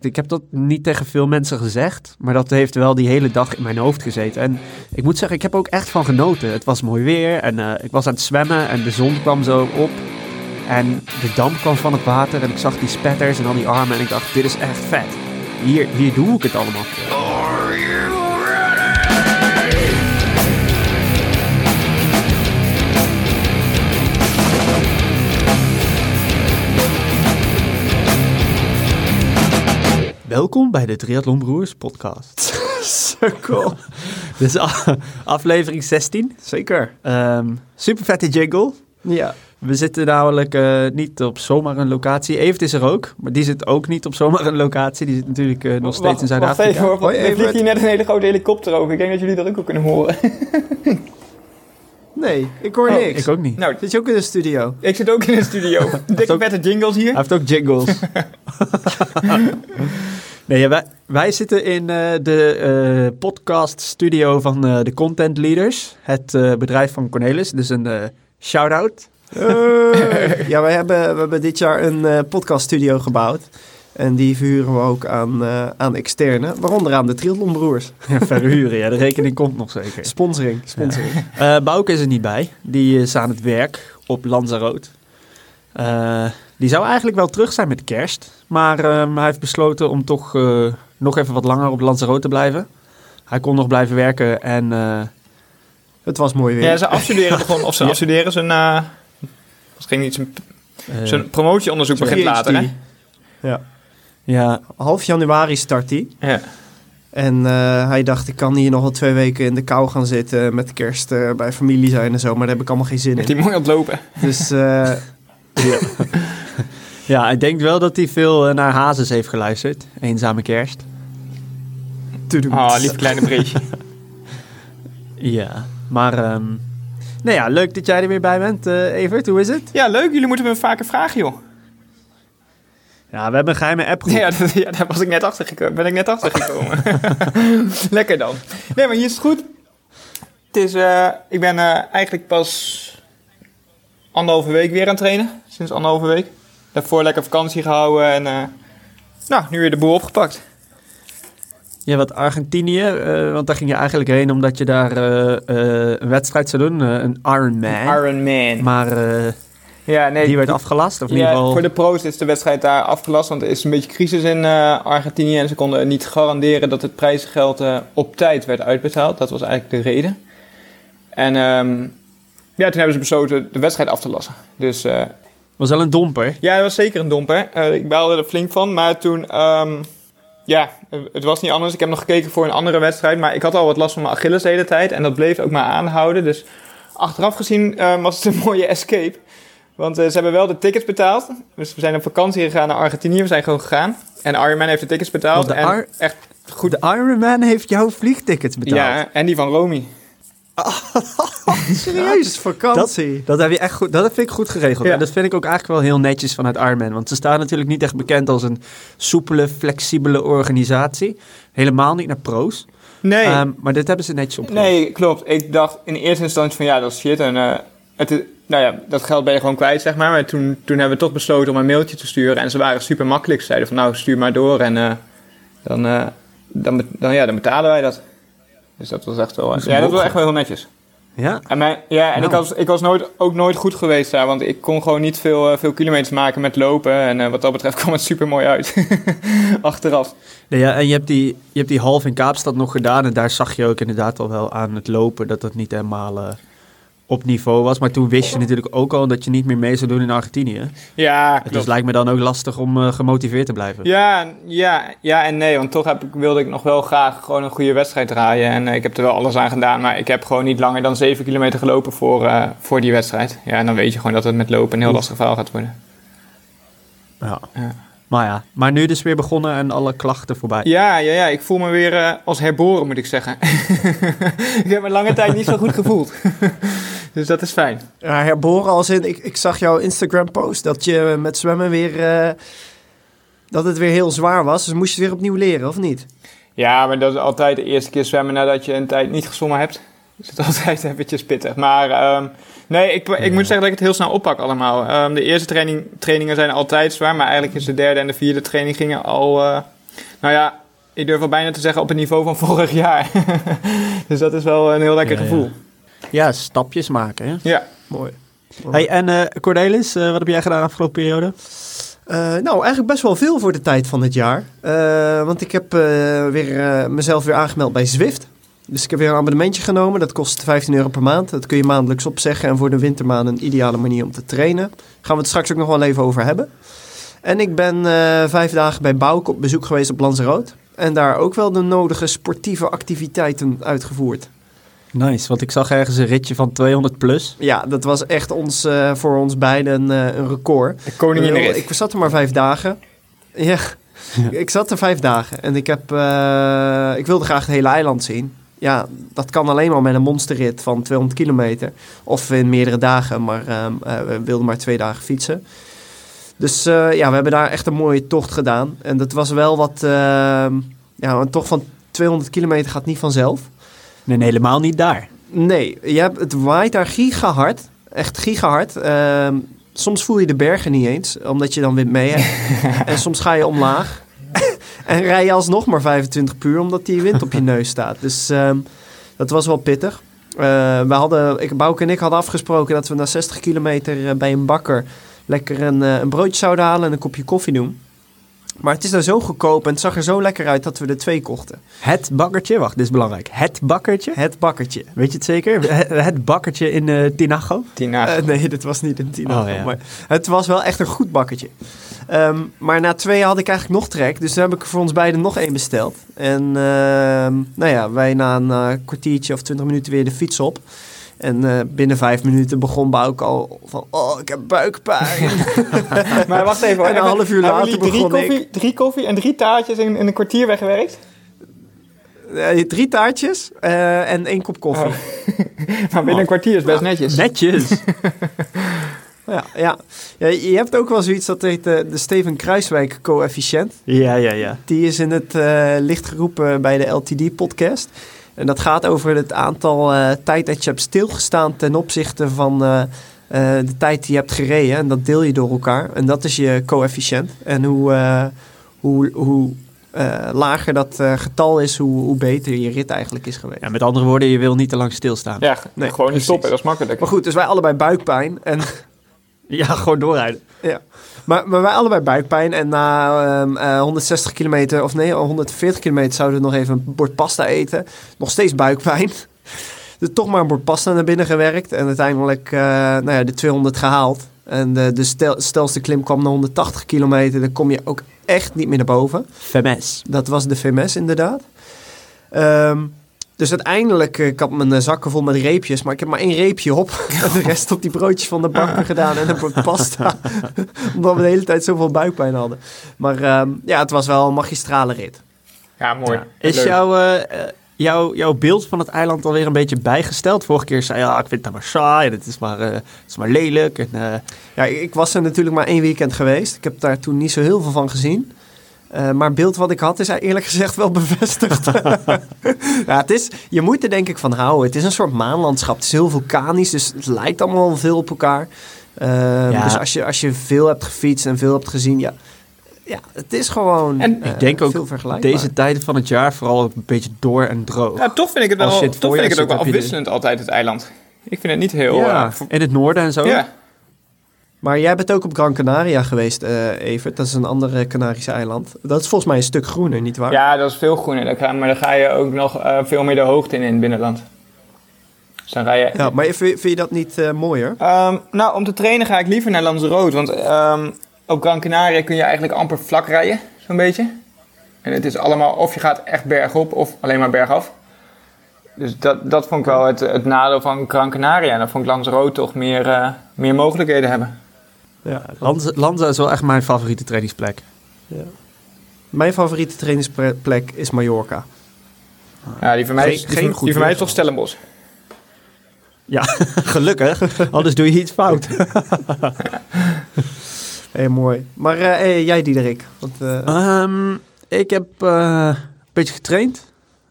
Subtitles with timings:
[0.00, 3.56] Ik heb dat niet tegen veel mensen gezegd, maar dat heeft wel die hele dag
[3.56, 4.42] in mijn hoofd gezeten.
[4.42, 4.58] En
[4.94, 6.52] ik moet zeggen, ik heb ook echt van genoten.
[6.52, 9.42] Het was mooi weer en eh, ik was aan het zwemmen en de zon kwam
[9.42, 9.90] zo op.
[10.68, 13.68] En de damp kwam van het water en ik zag die spetters en al die
[13.68, 15.16] armen en ik dacht, dit is echt vet.
[15.64, 16.84] Hier, hier doe ik het allemaal
[30.28, 32.60] Welkom bij de Triathlon Broers podcast.
[32.82, 33.74] Sukkel.
[34.38, 34.58] Dit is
[35.24, 36.36] aflevering 16.
[36.40, 36.92] Zeker.
[37.02, 38.72] Ehm super vette jingle.
[39.00, 39.34] Ja.
[39.58, 42.38] We zitten namelijk eh, niet op zomaar een locatie.
[42.38, 45.06] Evert is er ook, maar die zit ook niet op zomaar een locatie.
[45.06, 46.80] Die zit natuurlijk eh, nog steeds in Wacht even Zuid-Afrika.
[46.80, 48.92] hoor, er vliegt hier net een hele grote helikopter over.
[48.92, 50.16] Ik denk dat jullie dat ook wel kunnen horen.
[52.20, 53.20] Nee, ik hoor Oh, niks.
[53.20, 53.58] Ik ook niet.
[53.58, 54.74] nou, Zit je ook in de studio?
[54.80, 55.90] ik zit ook in de studio.
[56.06, 57.16] Dikke vette jingles Hij hier.
[57.16, 57.84] heeft ook jingles.
[60.44, 62.52] nee, ja, wij, wij zitten in eh, de
[63.12, 65.96] eh, podcast studio van eh, de Content Leaders.
[66.00, 67.50] Het eh, bedrijf van Cornelis.
[67.50, 68.02] Dus een eh
[68.40, 69.08] shout-out.
[69.32, 73.40] Eh, ja, wij hebben, we hebben dit jaar een eh podcaststudio gebouwd.
[73.98, 77.92] En die verhuren we ook aan, eh, aan externe, waaronder aan de Triathlon Broers.
[78.08, 78.88] Ja, verhuren, ja.
[78.88, 80.04] De rekening komt nog zeker.
[80.04, 81.12] Sponsoring, sponsoring.
[81.38, 82.50] Eh Bouke is er niet bij.
[82.62, 84.88] Die is aan het werk op Lanzarote.
[85.72, 86.24] Eh,
[86.56, 88.30] die zou eigenlijk wel terug zijn met kerst.
[88.46, 92.28] Maar ehm, hij heeft besloten om toch eh, nog even wat langer op Lanzarote te
[92.28, 92.66] blijven.
[93.24, 94.72] Hij kon nog blijven werken en...
[94.72, 95.00] eh,
[96.02, 96.64] Het was mooi weer.
[96.64, 97.90] Ja, ze afstuderen begon, of ze Ja.
[97.90, 98.50] afstuderen zijn...
[98.50, 98.80] eh
[99.76, 100.34] het ging niet zijn,
[101.02, 102.70] zijn promotieonderzoek begint later, hè?
[103.40, 103.60] Ja.
[104.32, 106.08] Ja, Half januari start hij.
[106.20, 106.40] Ja.
[107.10, 110.06] En eh, hij dacht, ik kan hier nog wel twee weken in de kou gaan
[110.06, 112.28] zitten met kerst eh, bij familie zijn en zo.
[112.28, 113.34] Maar daar heb ik allemaal geen zin Heeft in.
[113.36, 113.98] hij mooi ontlopen.
[114.20, 114.92] Dus eh,
[117.06, 119.86] ja, ik denk wel dat hij veel naar Hazes heeft geluisterd.
[120.00, 120.84] Eenzame kerst.
[122.50, 123.58] Ah, lief kleine breedje.
[125.20, 126.24] Ja, maar...
[126.24, 126.44] ehm
[127.22, 129.26] nou ja, leuk dat jij er weer bij bent, eh, Evert.
[129.26, 129.62] Hoe is het?
[129.72, 130.12] Ja, leuk.
[130.12, 131.36] Jullie moeten me vaker vragen, joh.
[133.10, 134.16] Ja, we hebben een geheime appgroep.
[134.16, 135.74] Ja, dat, ja, daar was ik net achter gekomen.
[135.74, 136.82] Ben ik net achter gekomen.
[137.90, 138.34] Lekker dan.
[138.74, 139.44] Nee, maar hier is het goed.
[140.46, 143.02] Het is, eh, ik ben eh, eigenlijk pas
[144.12, 145.42] anderhalve week weer aan het trainen.
[145.48, 146.26] Sinds anderhalve week.
[146.72, 148.42] Daarvoor lekker vakantie gehouden en eh,
[149.28, 150.46] nou, nu weer de boel opgepakt.
[151.84, 152.82] Ja, wat Argentinië,
[153.32, 157.96] want daar ging je eigenlijk heen omdat je daar een wedstrijd zou doen, een Ironman.
[157.96, 158.62] Iron Man.
[158.62, 158.86] Maar
[159.92, 160.26] Ja, nee.
[160.26, 161.52] die werd afgelast, of in ja, ieder geval...
[161.52, 164.44] Voor de pro's is de wedstrijd daar afgelast, want er is een beetje crisis in
[164.44, 165.38] eh, Argentinië.
[165.38, 169.18] En ze konden niet garanderen dat het prijzengeld eh, op tijd werd uitbetaald.
[169.18, 170.18] Dat was eigenlijk de reden.
[171.10, 171.80] En ehm,
[172.54, 174.34] ja, toen hebben ze besloten de wedstrijd af te lassen.
[174.56, 175.02] Dus eh,
[175.56, 176.36] was wel een domper.
[176.40, 177.72] ja, dat was zeker een domper.
[177.72, 179.26] Ik baalde er flink van, maar toen...
[179.26, 179.72] ehm,
[180.44, 180.70] ja,
[181.12, 181.74] het was niet anders.
[181.74, 184.02] Ik heb nog gekeken voor een andere wedstrijd, maar ik had al wat last van
[184.02, 184.92] mijn Achilles de hele tijd.
[184.92, 186.24] En dat bleef ook maar aanhouden.
[186.24, 186.44] Dus
[186.92, 189.18] achteraf gezien eh, was het een mooie escape.
[189.78, 191.26] Want eh, ze hebben wel de tickets betaald.
[191.54, 193.20] Dus we zijn op vakantie gegaan naar Argentinië.
[193.22, 193.96] We zijn gewoon gegaan.
[194.22, 195.46] En Ironman heeft de tickets betaald.
[195.48, 196.16] De en Ar- echt
[196.50, 196.70] goed.
[196.70, 198.76] De Ironman heeft jouw vliegtickets betaald.
[198.76, 199.84] Ja, en die van Romy.
[201.72, 203.22] Serieus, vakantie.
[203.24, 204.86] Dat heb je echt goed, dat vind ik goed geregeld.
[204.86, 204.92] Ja.
[204.92, 206.92] En dat vind ik ook eigenlijk wel heel netjes vanuit Ironman.
[206.92, 208.62] Want ze staan natuurlijk niet echt bekend als een
[208.96, 211.18] soepele, flexibele organisatie.
[211.52, 212.66] Helemaal niet naar pro's.
[213.00, 214.64] Nee, Ehm, maar dit hebben ze netjes opgelost.
[214.66, 215.28] nee, klopt.
[215.30, 217.20] Ik dacht in eerste instantie van ja, dat is shit.
[217.20, 217.56] En eh,
[217.96, 220.10] het, is- nou ja, dat geld ben je gewoon kwijt, zeg maar.
[220.10, 222.36] Maar toen, toen hebben we toch besloten om een mailtje te sturen.
[222.36, 223.40] En ze waren super makkelijk.
[223.40, 224.60] Ze zeiden van nou, stuur maar door.
[224.60, 224.90] En eh,
[225.62, 226.06] dan, eh,
[226.48, 228.02] dan, dan, ja, dan betalen wij dat.
[228.76, 229.48] Dus dat was echt wel...
[229.48, 230.68] Dat ja, dat was echt wel heel netjes.
[231.14, 231.40] Ja?
[231.46, 232.42] En, mijn, ja, en ik Nou.
[232.42, 235.52] was, ik was nooit, ook nooit goed geweest daar, want ik kon gewoon niet veel,
[235.52, 236.92] eh, veel kilometers maken met lopen.
[236.92, 238.74] En wat dat betreft kwam het super mooi uit.
[239.60, 240.14] Achteraf.
[240.48, 243.04] Nee, ja, en je hebt, die, je hebt die half in Kaapstad nog gedaan.
[243.04, 246.36] En daar zag je ook inderdaad al wel aan het lopen dat dat niet helemaal
[247.10, 247.78] op niveau was.
[247.78, 250.10] Maar toen wist je natuurlijk ook al dat je niet meer mee zou doen in
[250.10, 250.70] Argentinië.
[250.94, 251.66] Ja, Dus klopt.
[251.66, 253.84] lijkt me dan ook lastig om eh, gemotiveerd te blijven.
[253.84, 257.42] Ja, ja, ja en nee, want toch heb ik, wilde ik nog wel graag gewoon
[257.44, 258.50] een goede wedstrijd draaien.
[258.50, 260.82] En eh, ik heb er wel alles aan gedaan, maar ik heb gewoon niet langer
[260.82, 263.38] dan 7 kilometer gelopen voor, eh, voor die wedstrijd.
[263.44, 265.50] Ja, en dan weet je gewoon dat het met lopen een heel lastig verhaal gaat
[265.50, 265.74] worden.
[267.20, 267.40] Ja.
[267.54, 267.74] Ja.
[268.08, 270.60] Maar ja, maar nu dus weer begonnen en alle klachten voorbij.
[270.64, 273.36] Ja, ja, ja, ik voel me weer eh, als herboren, moet ik zeggen.
[274.64, 276.12] ik heb me lange tijd niet zo goed gevoeld.
[277.12, 277.80] dus dat is fijn.
[277.98, 282.04] Ja, herboren als in, ik, ik zag jouw Instagram post dat je met zwemmen weer,
[282.04, 282.30] eh,
[283.48, 284.64] dat het weer heel zwaar was.
[284.64, 286.06] Dus moest je het weer opnieuw leren, of niet?
[286.54, 289.58] Ja, maar dat is altijd de eerste keer zwemmen nadat je een tijd niet gezwommen
[289.58, 289.80] hebt.
[290.22, 291.54] Is het altijd eventjes pittig.
[291.54, 292.26] Maar ehm,
[292.66, 294.86] nee, ik, ik moet zeggen dat ik het heel snel oppak allemaal.
[294.86, 298.12] Ehm, de eerste training, trainingen zijn altijd zwaar, maar eigenlijk is de derde en de
[298.12, 299.60] vierde training gingen al, eh,
[300.20, 300.60] Nou ja,
[300.92, 303.10] ik durf wel bijna te zeggen op het niveau van vorig jaar.
[304.08, 305.50] dus dat is wel een heel lekker Ja, gevoel.
[306.10, 307.28] Ja, stapjes maken.
[307.28, 307.36] Hè?
[307.50, 307.66] Ja.
[307.86, 308.12] Mooi.
[308.70, 311.32] Hey, en eh, Cornelis, eh, wat heb jij gedaan de afgelopen periode?
[312.08, 314.44] Eh, nou, eigenlijk best wel veel voor de tijd van het jaar.
[314.60, 318.26] Eh, want ik heb eh, weer, mezelf weer aangemeld bij Zwift.
[318.70, 320.00] Dus ik heb weer een abonnementje genomen.
[320.00, 321.30] Dat kost 15 euro per maand.
[321.30, 322.48] Dat kun je maandelijks opzeggen.
[322.48, 324.70] En voor de wintermaanden een ideale manier om te trainen.
[325.00, 326.48] Gaan we het straks ook nog wel even over hebben.
[327.20, 330.52] En ik ben eh, vijf dagen bij Bouke op bezoek geweest op Lanzarote.
[330.74, 334.28] En daar ook wel de nodige sportieve activiteiten uitgevoerd.
[334.92, 337.36] Nice, want ik zag ergens een ritje van 200 plus.
[337.38, 340.84] Ja, dat was echt ons, eh, voor ons beiden een, eh, een record.
[340.84, 342.78] De koningin Ik, ik zat er maar vijf dagen.
[343.34, 343.58] Ja,
[344.30, 345.42] ik zat er vijf dagen.
[345.42, 348.34] En ik, heb, eh, ik wilde graag het hele eiland zien.
[348.58, 351.72] Ja, dat kan alleen maar met een monsterrit van 200 kilometer.
[352.04, 355.44] Of in meerdere dagen, maar ehm, eh, we wilden maar twee dagen fietsen.
[356.36, 358.76] Dus eh, ja, we hebben daar echt een mooie tocht gedaan.
[358.82, 359.82] En dat was wel wat...
[359.82, 360.54] ehm,
[360.94, 363.40] ja, een tocht van 200 kilometer gaat niet vanzelf.
[364.04, 365.08] Nee, helemaal niet daar.
[365.30, 367.68] Nee, je hebt, het waait daar gigahard.
[367.92, 368.76] Echt gigahard.
[368.76, 369.36] Ehm
[369.80, 372.86] soms voel je de bergen niet eens, omdat je dan wind mee hebt.
[372.88, 374.02] en soms ga je omlaag.
[374.86, 377.96] En rij je alsnog maar 25 puur, omdat die wind op je neus staat.
[378.00, 378.58] Dus ehm,
[379.16, 380.02] dat was wel pittig.
[380.36, 384.14] Eh, we hadden, ik, Bouke en ik hadden afgesproken dat we na 60 kilometer eh,
[384.14, 384.84] bij een bakker
[385.26, 387.78] lekker een, eh, een broodje zouden halen en een kopje koffie doen.
[388.60, 390.86] Maar het is daar zo goedkoop en het zag er zo lekker uit dat we
[390.86, 391.60] er twee kochten.
[391.78, 393.28] Het bakkertje, wacht, dit is belangrijk.
[393.32, 394.12] Het bakkertje.
[394.14, 394.84] Het bakkertje.
[394.94, 395.72] Weet je het zeker?
[395.74, 397.64] Het, het bakkertje in eh Tinago.
[397.72, 398.16] Tina.
[398.16, 399.30] Eh, nee, dit was niet een tien.
[399.30, 399.64] Oh, ja.
[399.64, 399.78] Maar
[400.08, 401.48] het was wel echt een goed bakketje.
[402.08, 404.20] Ehm, maar na twee had ik eigenlijk nog trek.
[404.20, 405.96] Dus toen heb ik voor ons beiden nog één besteld.
[406.14, 410.40] En ehm, nou ja, wij na een eh, kwartiertje of twintig minuten weer de fiets
[410.40, 410.58] op.
[411.16, 413.86] En eh, binnen vijf minuten begon Bouk al van...
[413.90, 415.30] Oh, ik heb buikpijn.
[416.28, 416.76] maar wacht even.
[416.76, 416.86] hoor.
[416.86, 418.28] En een half uur later drie begon ik.
[418.28, 420.98] koffie, Drie koffie en drie taartjes in, in een kwartier weggewerkt?
[422.34, 424.92] Eh, drie taartjes en één kop koffie.
[425.92, 427.14] Maar binnen een kwartier is best netjes.
[427.14, 427.70] Netjes.
[429.28, 429.78] Ja, ja.
[430.18, 433.72] ja, je hebt ook wel zoiets dat heet eh, de Steven Kruiswijk coëfficiënt.
[433.84, 434.56] ja, ja, ja.
[434.64, 437.88] Die is in het eh, licht geroepen bij de LTD-podcast.
[438.34, 442.64] En dat gaat over het aantal eh, tijd dat je hebt stilgestaan ten opzichte van
[442.64, 444.76] eh, eh, de tijd die je hebt gereden.
[444.76, 445.90] En dat deel je door elkaar.
[445.94, 447.30] En dat is je coëfficiënt.
[447.44, 448.24] En hoe, eh,
[448.80, 449.52] hoe, hoe
[449.90, 453.60] eh, lager dat eh, getal is, hoe, hoe beter je rit eigenlijk is geweest.
[453.60, 455.36] Ja, met andere woorden, je wil niet te lang stilstaan.
[455.40, 456.24] Ja, Nee, gewoon niet precies.
[456.24, 457.00] stoppen, dat is makkelijk.
[457.00, 458.38] Maar goed, dus wij allebei buikpijn.
[458.42, 458.60] En
[459.48, 460.40] Ja, gewoon doorrijden.
[460.62, 460.80] Ja.
[461.24, 462.52] Maar, maar wij allebei buikpijn.
[462.52, 466.94] En na ehm, eh, 160 kilometer, of nee, 140 kilometer zouden we nog even een
[466.94, 467.86] bord pasta eten.
[468.18, 469.10] Nog steeds buikpijn.
[469.98, 471.72] Dus toch maar een bord pasta naar binnen gewerkt.
[471.72, 474.26] En uiteindelijk eh, nou ja, de 200 gehaald.
[474.44, 477.40] En de, de stel, stelste klim kwam naar 180 kilometer.
[477.40, 479.26] Dan kom je ook echt niet meer naar boven.
[479.32, 480.02] FMS.
[480.08, 481.42] Dat was de VMS inderdaad.
[482.30, 482.78] Ehm,
[483.38, 486.18] dus uiteindelijk, eh, ik had mijn eh, zakken vol met reepjes, maar ik heb maar
[486.18, 486.90] één reepje op.
[487.22, 490.18] En de rest op die broodjes van de bakker gedaan en een pasta.
[490.96, 492.58] Omdat we de hele tijd zoveel buikpijn hadden.
[492.96, 495.20] Maar ehm, ja, het was wel een magistrale rit.
[495.78, 496.20] Ja, mooi.
[496.40, 496.66] Is Leuk.
[496.66, 497.38] jouw, eh,
[497.76, 500.44] jouw, jouw beeld van het eiland alweer een beetje bijgesteld?
[500.44, 502.82] Vorige keer zei je, ja, ik vind het maar saai, het is maar, eh, het
[503.08, 503.78] is maar lelijk.
[503.78, 504.22] En,
[504.54, 506.56] Ja, ik was er natuurlijk maar één weekend geweest.
[506.56, 508.32] Ik heb daar toen niet zo heel veel van gezien.
[508.90, 511.66] Eh, maar het beeld wat ik had is eerlijk gezegd wel bevestigd.
[512.86, 514.66] ja, het is, je moet er denk ik van houden.
[514.66, 515.74] Het is een soort maanlandschap.
[515.76, 518.48] Het is heel vulkanisch, dus het lijkt allemaal veel op elkaar.
[518.94, 519.64] Eh, Ja.
[519.64, 522.12] Dus als je, als je veel hebt gefietst en veel hebt gezien, ja,
[522.84, 525.30] ja het is gewoon En eh, ik denk ook veel vergelijkbaar.
[525.32, 527.98] deze tijden van het jaar vooral een beetje door en droog.
[527.98, 530.48] Ja, toch vind ik het wel, toch vind ik het ook wel afwisselend altijd, het
[530.48, 530.90] eiland.
[531.24, 531.96] Ik vind het niet heel...
[531.96, 533.26] ja, voor- in het noorden en zo.
[533.26, 533.48] ja.
[534.58, 537.16] Maar jij bent ook op Gran Canaria geweest, eh Evert.
[537.16, 538.74] Dat is een andere Canarische eiland.
[538.82, 540.32] Dat is volgens mij een stuk groener, nietwaar?
[540.32, 541.54] ja, dat is veel groener.
[541.54, 544.22] Maar dan ga je ook nog eh, veel meer de hoogte in in het binnenland.
[545.42, 545.90] Dus dan ga je...
[545.96, 547.74] Ja, maar vind, je dat niet eh, mooier?
[547.78, 550.16] Ehm, nou, om te trainen ga ik liever naar Lanzarote.
[550.16, 550.90] Want ehm,
[551.26, 554.10] op Gran Canaria kun je eigenlijk amper vlak rijden, zo'n beetje.
[554.82, 557.72] En het is allemaal, of je gaat echt bergop of alleen maar bergaf.
[558.74, 561.52] Dus dat, dat vond ik wel het, het nadeel van Gran Canaria.
[561.52, 564.38] En dan vond ik Lanzarote toch meer, eh, meer mogelijkheden hebben.
[565.02, 565.22] Ja.
[565.38, 567.62] Lanza, Lanza is wel echt mijn favoriete trainingsplek.
[569.10, 571.44] Mijn favoriete trainingsplek is Mallorca.
[572.60, 574.54] Ja, die van mij, Geen- is, die geen goed die van mij is toch Stellenbosch.
[576.04, 576.22] Ja,
[576.74, 577.50] gelukkig.
[577.50, 578.46] Anders doe je iets fout.
[580.92, 581.46] Heel mooi.
[581.54, 582.86] Maar eh, eh, jij Diederik?
[582.98, 584.14] Want, eh, Ehm,
[584.48, 585.56] ik heb eh, een
[585.92, 586.67] beetje getraind.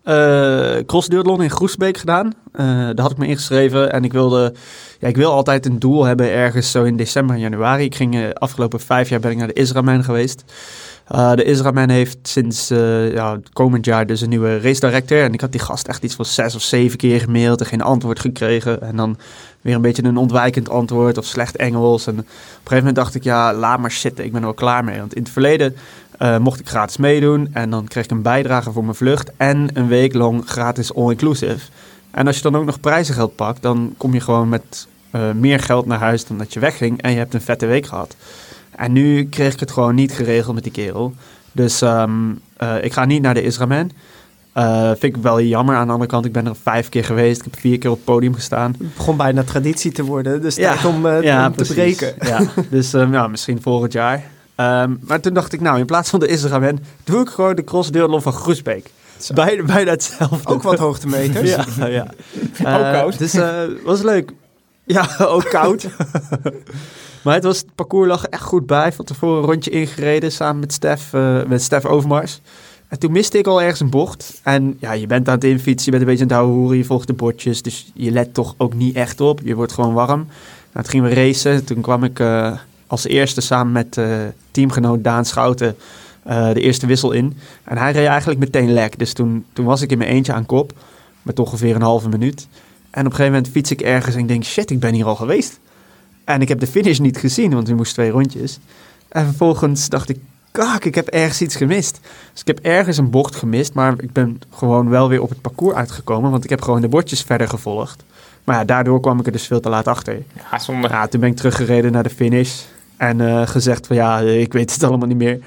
[0.08, 2.34] Eh crossduathlon in Groesbeek gedaan.
[2.52, 4.54] Eh, daar had ik me ingeschreven en ik wilde...
[5.00, 7.84] Ja, ik wil altijd een doel hebben ergens zo in december en januari.
[7.84, 10.44] Ik ging eh, afgelopen vijf jaar ben ik naar de Israël geweest.
[11.08, 12.68] De Israëlman heeft sinds
[13.14, 15.22] ja, komend jaar dus een nieuwe race director.
[15.22, 17.82] En ik had die gast echt iets van zes of zeven keer gemaild en geen
[17.82, 18.82] antwoord gekregen.
[18.82, 19.18] En dan
[19.62, 22.08] weer een beetje een ontwijkend antwoord of slecht Engels.
[22.08, 24.26] En op een gegeven moment dacht ik, ja, laat maar zitten.
[24.26, 25.00] Ik ben er wel klaar mee.
[25.00, 25.76] Want in het verleden
[26.18, 27.50] eh, mocht ik gratis meedoen.
[27.54, 29.32] En dan kreeg ik een bijdrage voor mijn vlucht.
[29.38, 31.58] En een week lang gratis all-inclusive.
[32.12, 35.60] En als je dan ook nog prijzengeld pakt, dan kom je gewoon met eh, meer
[35.60, 37.02] geld naar huis dan dat je wegging.
[37.02, 38.16] En je hebt een vette week gehad.
[38.76, 41.14] En nu kreeg ik het gewoon niet geregeld met die kerel.
[41.52, 42.12] Dus ehm,
[42.58, 43.92] eh, ik ga niet naar de Israëlman.
[44.54, 45.76] Eh vind ik wel jammer.
[45.76, 47.38] Aan de andere kant, ik ben er vijf keer geweest.
[47.38, 48.76] Ik heb vier keer op het podium gestaan.
[48.80, 50.42] Het begon bijna traditie te worden.
[50.42, 50.76] Dus Ja.
[50.86, 52.14] om, om te breken.
[52.22, 54.24] Ja, dus ehm, ja, misschien volgend jaar.
[54.58, 57.64] Ehm, maar toen dacht ik, nou, in plaats van de Israëlman, doe ik gewoon de
[57.64, 58.92] crossdeurloop van Groesbeek.
[59.18, 59.34] Zo.
[59.34, 60.54] Bijna, bijna hetzelfde.
[60.54, 61.56] Ook wat hoogtemeters.
[61.78, 62.02] Ja, ja.
[62.62, 63.18] Ook Eh, koud.
[63.18, 64.32] Dus eh was leuk.
[64.84, 65.88] Ja, ook koud.
[67.24, 68.92] maar het, was, het parcours lag echt goed bij.
[68.92, 72.42] Van tevoren een rondje ingereden samen met Stef, eh, met Stef Overmars.
[72.88, 74.40] En toen miste ik al ergens een bocht.
[74.44, 76.86] En ja, je bent aan het infietsen, je bent een beetje aan het houden, je
[76.86, 77.62] volgt de bordjes.
[77.62, 79.40] Dus je let toch ook niet echt op.
[79.44, 80.28] Je wordt gewoon warm.
[80.72, 81.66] Nou, toen gingen we racen.
[81.66, 82.20] Toen kwam ik
[82.88, 84.08] als eerste samen met eh,
[84.52, 85.76] teamgenoot Daan Schouten
[86.24, 87.38] eh, de eerste wissel in.
[87.64, 89.00] En hij reed eigenlijk meteen lek.
[89.00, 90.74] Dus toen, toen was ik in mijn eentje aan kop.
[91.22, 92.48] Met ongeveer een halve minuut.
[92.90, 95.06] En op een gegeven moment fiets ik ergens en ik denk, shit, ik ben hier
[95.06, 95.60] al geweest.
[96.24, 98.60] En ik heb de finish niet gezien, want we moesten twee rondjes.
[99.08, 100.20] En vervolgens dacht ik,
[100.52, 102.00] kak, ik heb ergens iets gemist.
[102.32, 105.42] Dus ik heb ergens een bocht gemist, maar ik ben gewoon wel weer op het
[105.42, 108.04] parcours uitgekomen, want ik heb gewoon de bordjes verder gevolgd.
[108.44, 110.24] Maar ja, daardoor kwam ik er dus veel te laat achter.
[110.52, 110.88] Ja, zonde.
[110.88, 112.62] Ja, toen ben ik teruggereden naar de finish
[112.98, 115.40] en eh, gezegd van ja, ik weet het allemaal niet meer.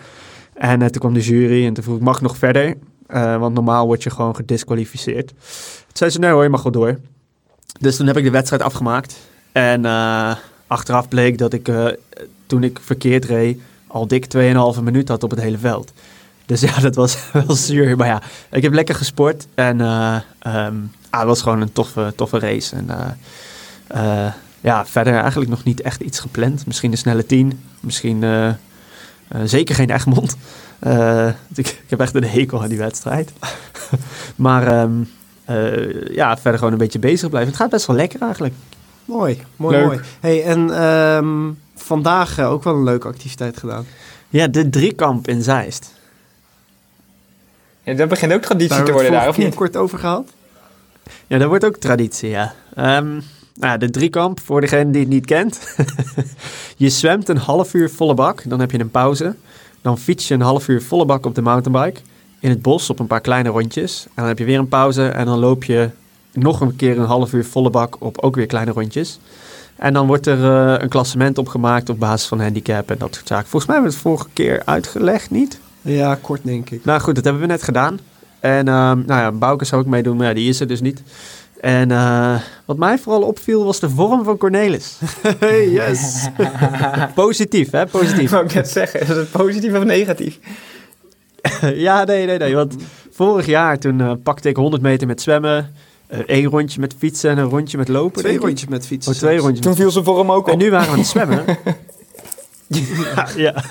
[0.54, 2.76] En eh, toen kwam de jury en toen vroeg ik, mag ik nog verder?
[3.06, 5.28] Eh, want normaal word je gewoon gedisqualificeerd.
[5.28, 5.36] Toen
[5.92, 6.98] zei ze, nee hoor, je mag wel door.
[7.80, 9.16] Dus toen heb ik de wedstrijd afgemaakt.
[9.52, 9.84] En
[10.66, 11.70] achteraf bleek dat ik,
[12.46, 14.26] toen ik verkeerd reed, al dik
[14.76, 15.92] 2,5 minuut had op het hele veld.
[16.50, 17.96] Dus ja, dat was wel zuur.
[17.96, 19.46] Maar ja, ik heb lekker gesport.
[19.54, 20.76] En eh, ehm,
[21.10, 22.76] ah, het was gewoon een toffe, toffe race.
[22.76, 22.88] En
[24.60, 26.66] ja, verder eigenlijk nog niet echt iets gepland.
[26.66, 27.60] Misschien een snelle 10.
[27.80, 30.36] Misschien eh, eh, zeker geen Egmond.
[30.78, 33.32] Eh, ik, ik heb echt een hekel aan die wedstrijd.
[34.36, 34.92] maar ehm,
[35.44, 37.50] eh, ja, verder gewoon een beetje bezig blijven.
[37.50, 38.54] Het gaat best wel lekker eigenlijk.
[39.04, 39.86] Mooi, mooi, Leuk.
[39.86, 40.00] mooi.
[40.20, 43.86] Hey, en ehm, vandaag ook wel een leuke activiteit gedaan.
[44.28, 45.92] Ja, de driekamp in Zeist.
[47.82, 49.54] Ja, dat begint ook traditie Daar te worden daar, of niet?
[49.54, 50.32] kort over gehad.
[51.26, 52.54] Ja, dat wordt ook traditie, ja.
[52.74, 53.20] Ehm,
[53.60, 55.74] nou, de driekamp, voor degene die het niet kent.
[56.76, 59.34] je zwemt een half uur volle bak, dan heb je een pauze.
[59.82, 62.00] Dan fiets je een half uur volle bak op de mountainbike.
[62.40, 64.04] In het bos op een paar kleine rondjes.
[64.04, 65.90] En dan heb je weer een pauze en dan loop je
[66.32, 69.18] nog een keer een half uur volle bak op ook weer kleine rondjes.
[69.76, 73.26] En dan wordt er eh, een klassement opgemaakt op basis van handicap en dat soort
[73.26, 73.48] zaken.
[73.48, 75.60] Volgens mij hebben we het vorige keer uitgelegd, niet?
[75.82, 76.84] Ja, kort denk ik.
[76.84, 77.98] Nou goed, dat hebben we net gedaan.
[78.40, 81.02] En ehm, nou ja, Bouke zou ook meedoen, maar ja, die is er dus niet.
[81.60, 84.98] En eh, wat mij vooral opviel was de vorm van Cornelis.
[85.70, 86.28] Yes.
[87.14, 87.86] Positief, hè?
[87.86, 88.30] Positief.
[88.34, 90.38] Wou ik net zeggen, is het positief of negatief?
[91.74, 92.54] ja, nee, nee, nee.
[92.54, 92.74] Want
[93.12, 95.74] vorig jaar toen eh, pakte ik 100 meter met zwemmen.
[96.06, 98.22] eh, één rondje met fietsen en een rondje met lopen.
[98.22, 99.12] Twee rondjes met fietsen.
[99.12, 99.44] Oh, twee zelfs.
[99.46, 99.66] rondjes.
[99.66, 100.58] Toen viel ze voor hem ook En op.
[100.60, 101.44] nu waren we aan het zwemmen.
[103.14, 103.64] ja, ja.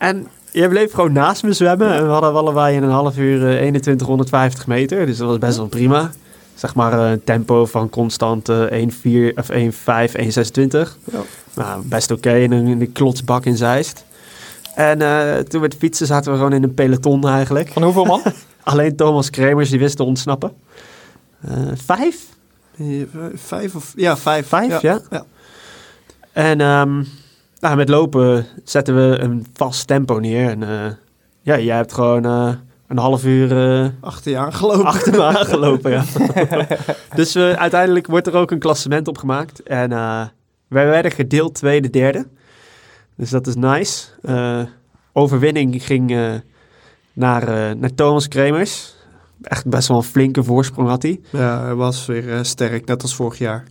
[0.00, 1.92] En je bleef gewoon naast me zwemmen.
[1.92, 5.06] En we hadden allebei in een half uur eh, 2150 meter.
[5.06, 6.10] Dus dat was best wel prima.
[6.54, 10.96] Zeg maar eh, een tempo van constant eh 1,4 of 1,5, 1,26.
[11.04, 11.22] Ja.
[11.54, 14.04] Nou, best oké in, een, in de klotsbak in Zeist.
[14.74, 14.98] En
[15.48, 17.68] toen met fietsen zaten we gewoon in een peloton eigenlijk.
[17.72, 18.22] Van hoeveel man?
[18.62, 20.52] Alleen Thomas Kremers die wist te ontsnappen.
[21.74, 22.16] Vijf?
[23.34, 23.92] Vijf of...
[23.96, 24.46] Ja, vijf.
[24.46, 25.00] Vijf, ja.
[25.10, 25.24] ja.
[26.32, 27.02] En ehm,
[27.60, 30.50] nou, met lopen zetten we een vast tempo neer.
[30.50, 30.92] En eh,
[31.40, 32.52] ja, jij hebt gewoon eh,
[32.86, 34.84] een half uur eh, Achter je aangelopen.
[34.84, 35.90] achter me aangelopen.
[35.90, 36.04] Ja.
[37.14, 39.62] dus uiteindelijk wordt er ook een klassement opgemaakt.
[39.62, 39.90] En
[40.68, 42.26] wij werden gedeeld tweede, derde.
[43.16, 44.06] Dus dat is nice.
[45.12, 46.40] Overwinning ging
[47.12, 48.94] naar, naar Thomas Kremers.
[49.42, 51.20] Echt best wel een flinke voorsprong had hij.
[51.30, 53.64] Ja, hij was weer sterk, net als vorig jaar.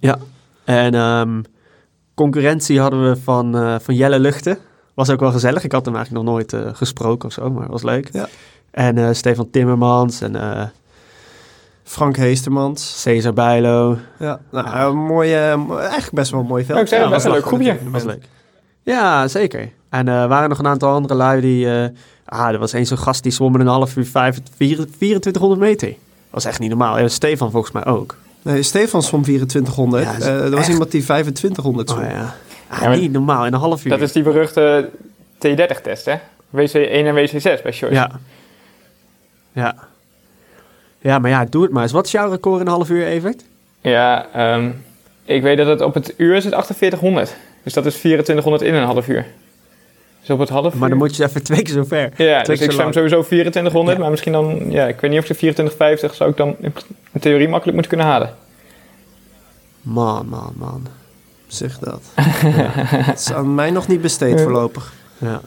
[0.64, 1.42] En ehm,
[2.24, 4.58] concurrentie hadden we van, eh, van Jelle Luchten.
[4.94, 5.64] Was ook wel gezellig.
[5.64, 8.10] Ik had hem eigenlijk nog nooit eh, gesproken of zo, maar was leuk.
[8.12, 8.28] Ja.
[8.72, 10.64] En eh, Stefan Timmermans en eh
[11.84, 13.02] Frank Heestermans.
[13.02, 13.98] Cesar Bijlo.
[14.20, 16.78] Ja, nou, een mooie, mo- eigenlijk best wel een mooi veld.
[16.78, 17.78] Ja, ik zei, Ja, best een was leuk groepje.
[17.92, 18.24] was leuk.
[18.84, 19.70] Ja, zeker.
[19.90, 21.72] En er waren nog een aantal andere lui die...
[21.82, 21.90] eh,
[22.26, 25.62] ah, er was één zo'n gast die zwom in een half uur vijf- vier- 2400
[25.62, 25.88] meter.
[25.88, 25.98] Dat
[26.32, 27.00] was echt niet normaal.
[27.00, 28.16] Ja, Stefan volgens mij ook.
[28.42, 30.04] Nee, Stefan zwom 2400.
[30.04, 32.10] Ja, dat is Eh, er was echt- iemand die 2500 Oh, zwom.
[32.10, 32.36] ja.
[32.70, 33.92] Ah, Ja, niet normaal, in een half uur.
[33.92, 34.90] Dat is die beruchte
[35.38, 36.16] T30-test, hè?
[36.50, 37.96] WC1 en WC6 bij Shores.
[37.96, 38.12] Ja.
[39.54, 39.76] Ja.
[41.02, 41.92] Ja, maar ja, doe het maar eens.
[41.92, 43.44] Wat is jouw record in een half uur, Evert?
[43.82, 44.70] Ja, ehm,
[45.26, 47.36] ik weet dat het op het uur zit 4800.
[47.64, 49.26] Dus dat is 2400 in een half uur.
[50.20, 50.80] Dus op het half uur...
[50.80, 52.12] Maar dan moet je even twee keer zo ver.
[52.16, 54.02] Ja, twee dus ik zwem sowieso 2400, Ja.
[54.04, 54.72] maar misschien dan...
[54.72, 56.56] Ja, ik weet niet of de 2450 zou ik dan
[57.12, 58.36] in theorie makkelijk moeten kunnen halen.
[59.82, 60.88] Man, man, man.
[61.48, 62.02] Zeg dat.
[62.16, 64.94] Het is aan mij nog niet besteed voorlopig.
[65.18, 65.42] Ja.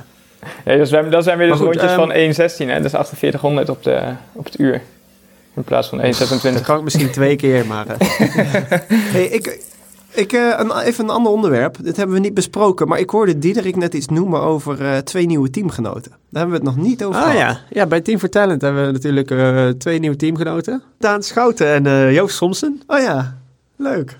[0.65, 2.81] Ja, dat zijn, dat zijn weer dus goed, rondjes ehm, van 1.16, hè.
[2.81, 4.01] Dus 4800 op, de,
[4.33, 4.83] op het uur.
[5.55, 6.05] In plaats van 1.26.
[6.43, 7.87] Dat kan ik misschien twee keer, maar...
[7.87, 8.09] eh,
[9.13, 9.61] Hey, ik,
[10.15, 11.77] ik, eh, een, even een ander onderwerp.
[11.83, 12.89] Dit hebben we niet besproken.
[12.89, 16.11] Maar ik hoorde Diederik net iets noemen over eh, twee nieuwe teamgenoten.
[16.11, 17.39] Daar hebben we het nog niet over Ah gehad.
[17.39, 17.61] ja.
[17.71, 20.83] ja, bij Team for Talent hebben we natuurlijk eh, twee nieuwe teamgenoten.
[20.99, 22.83] Daan Schouten en eh, Joost Somsen.
[22.87, 23.39] Oh ja,
[23.77, 24.19] leuk.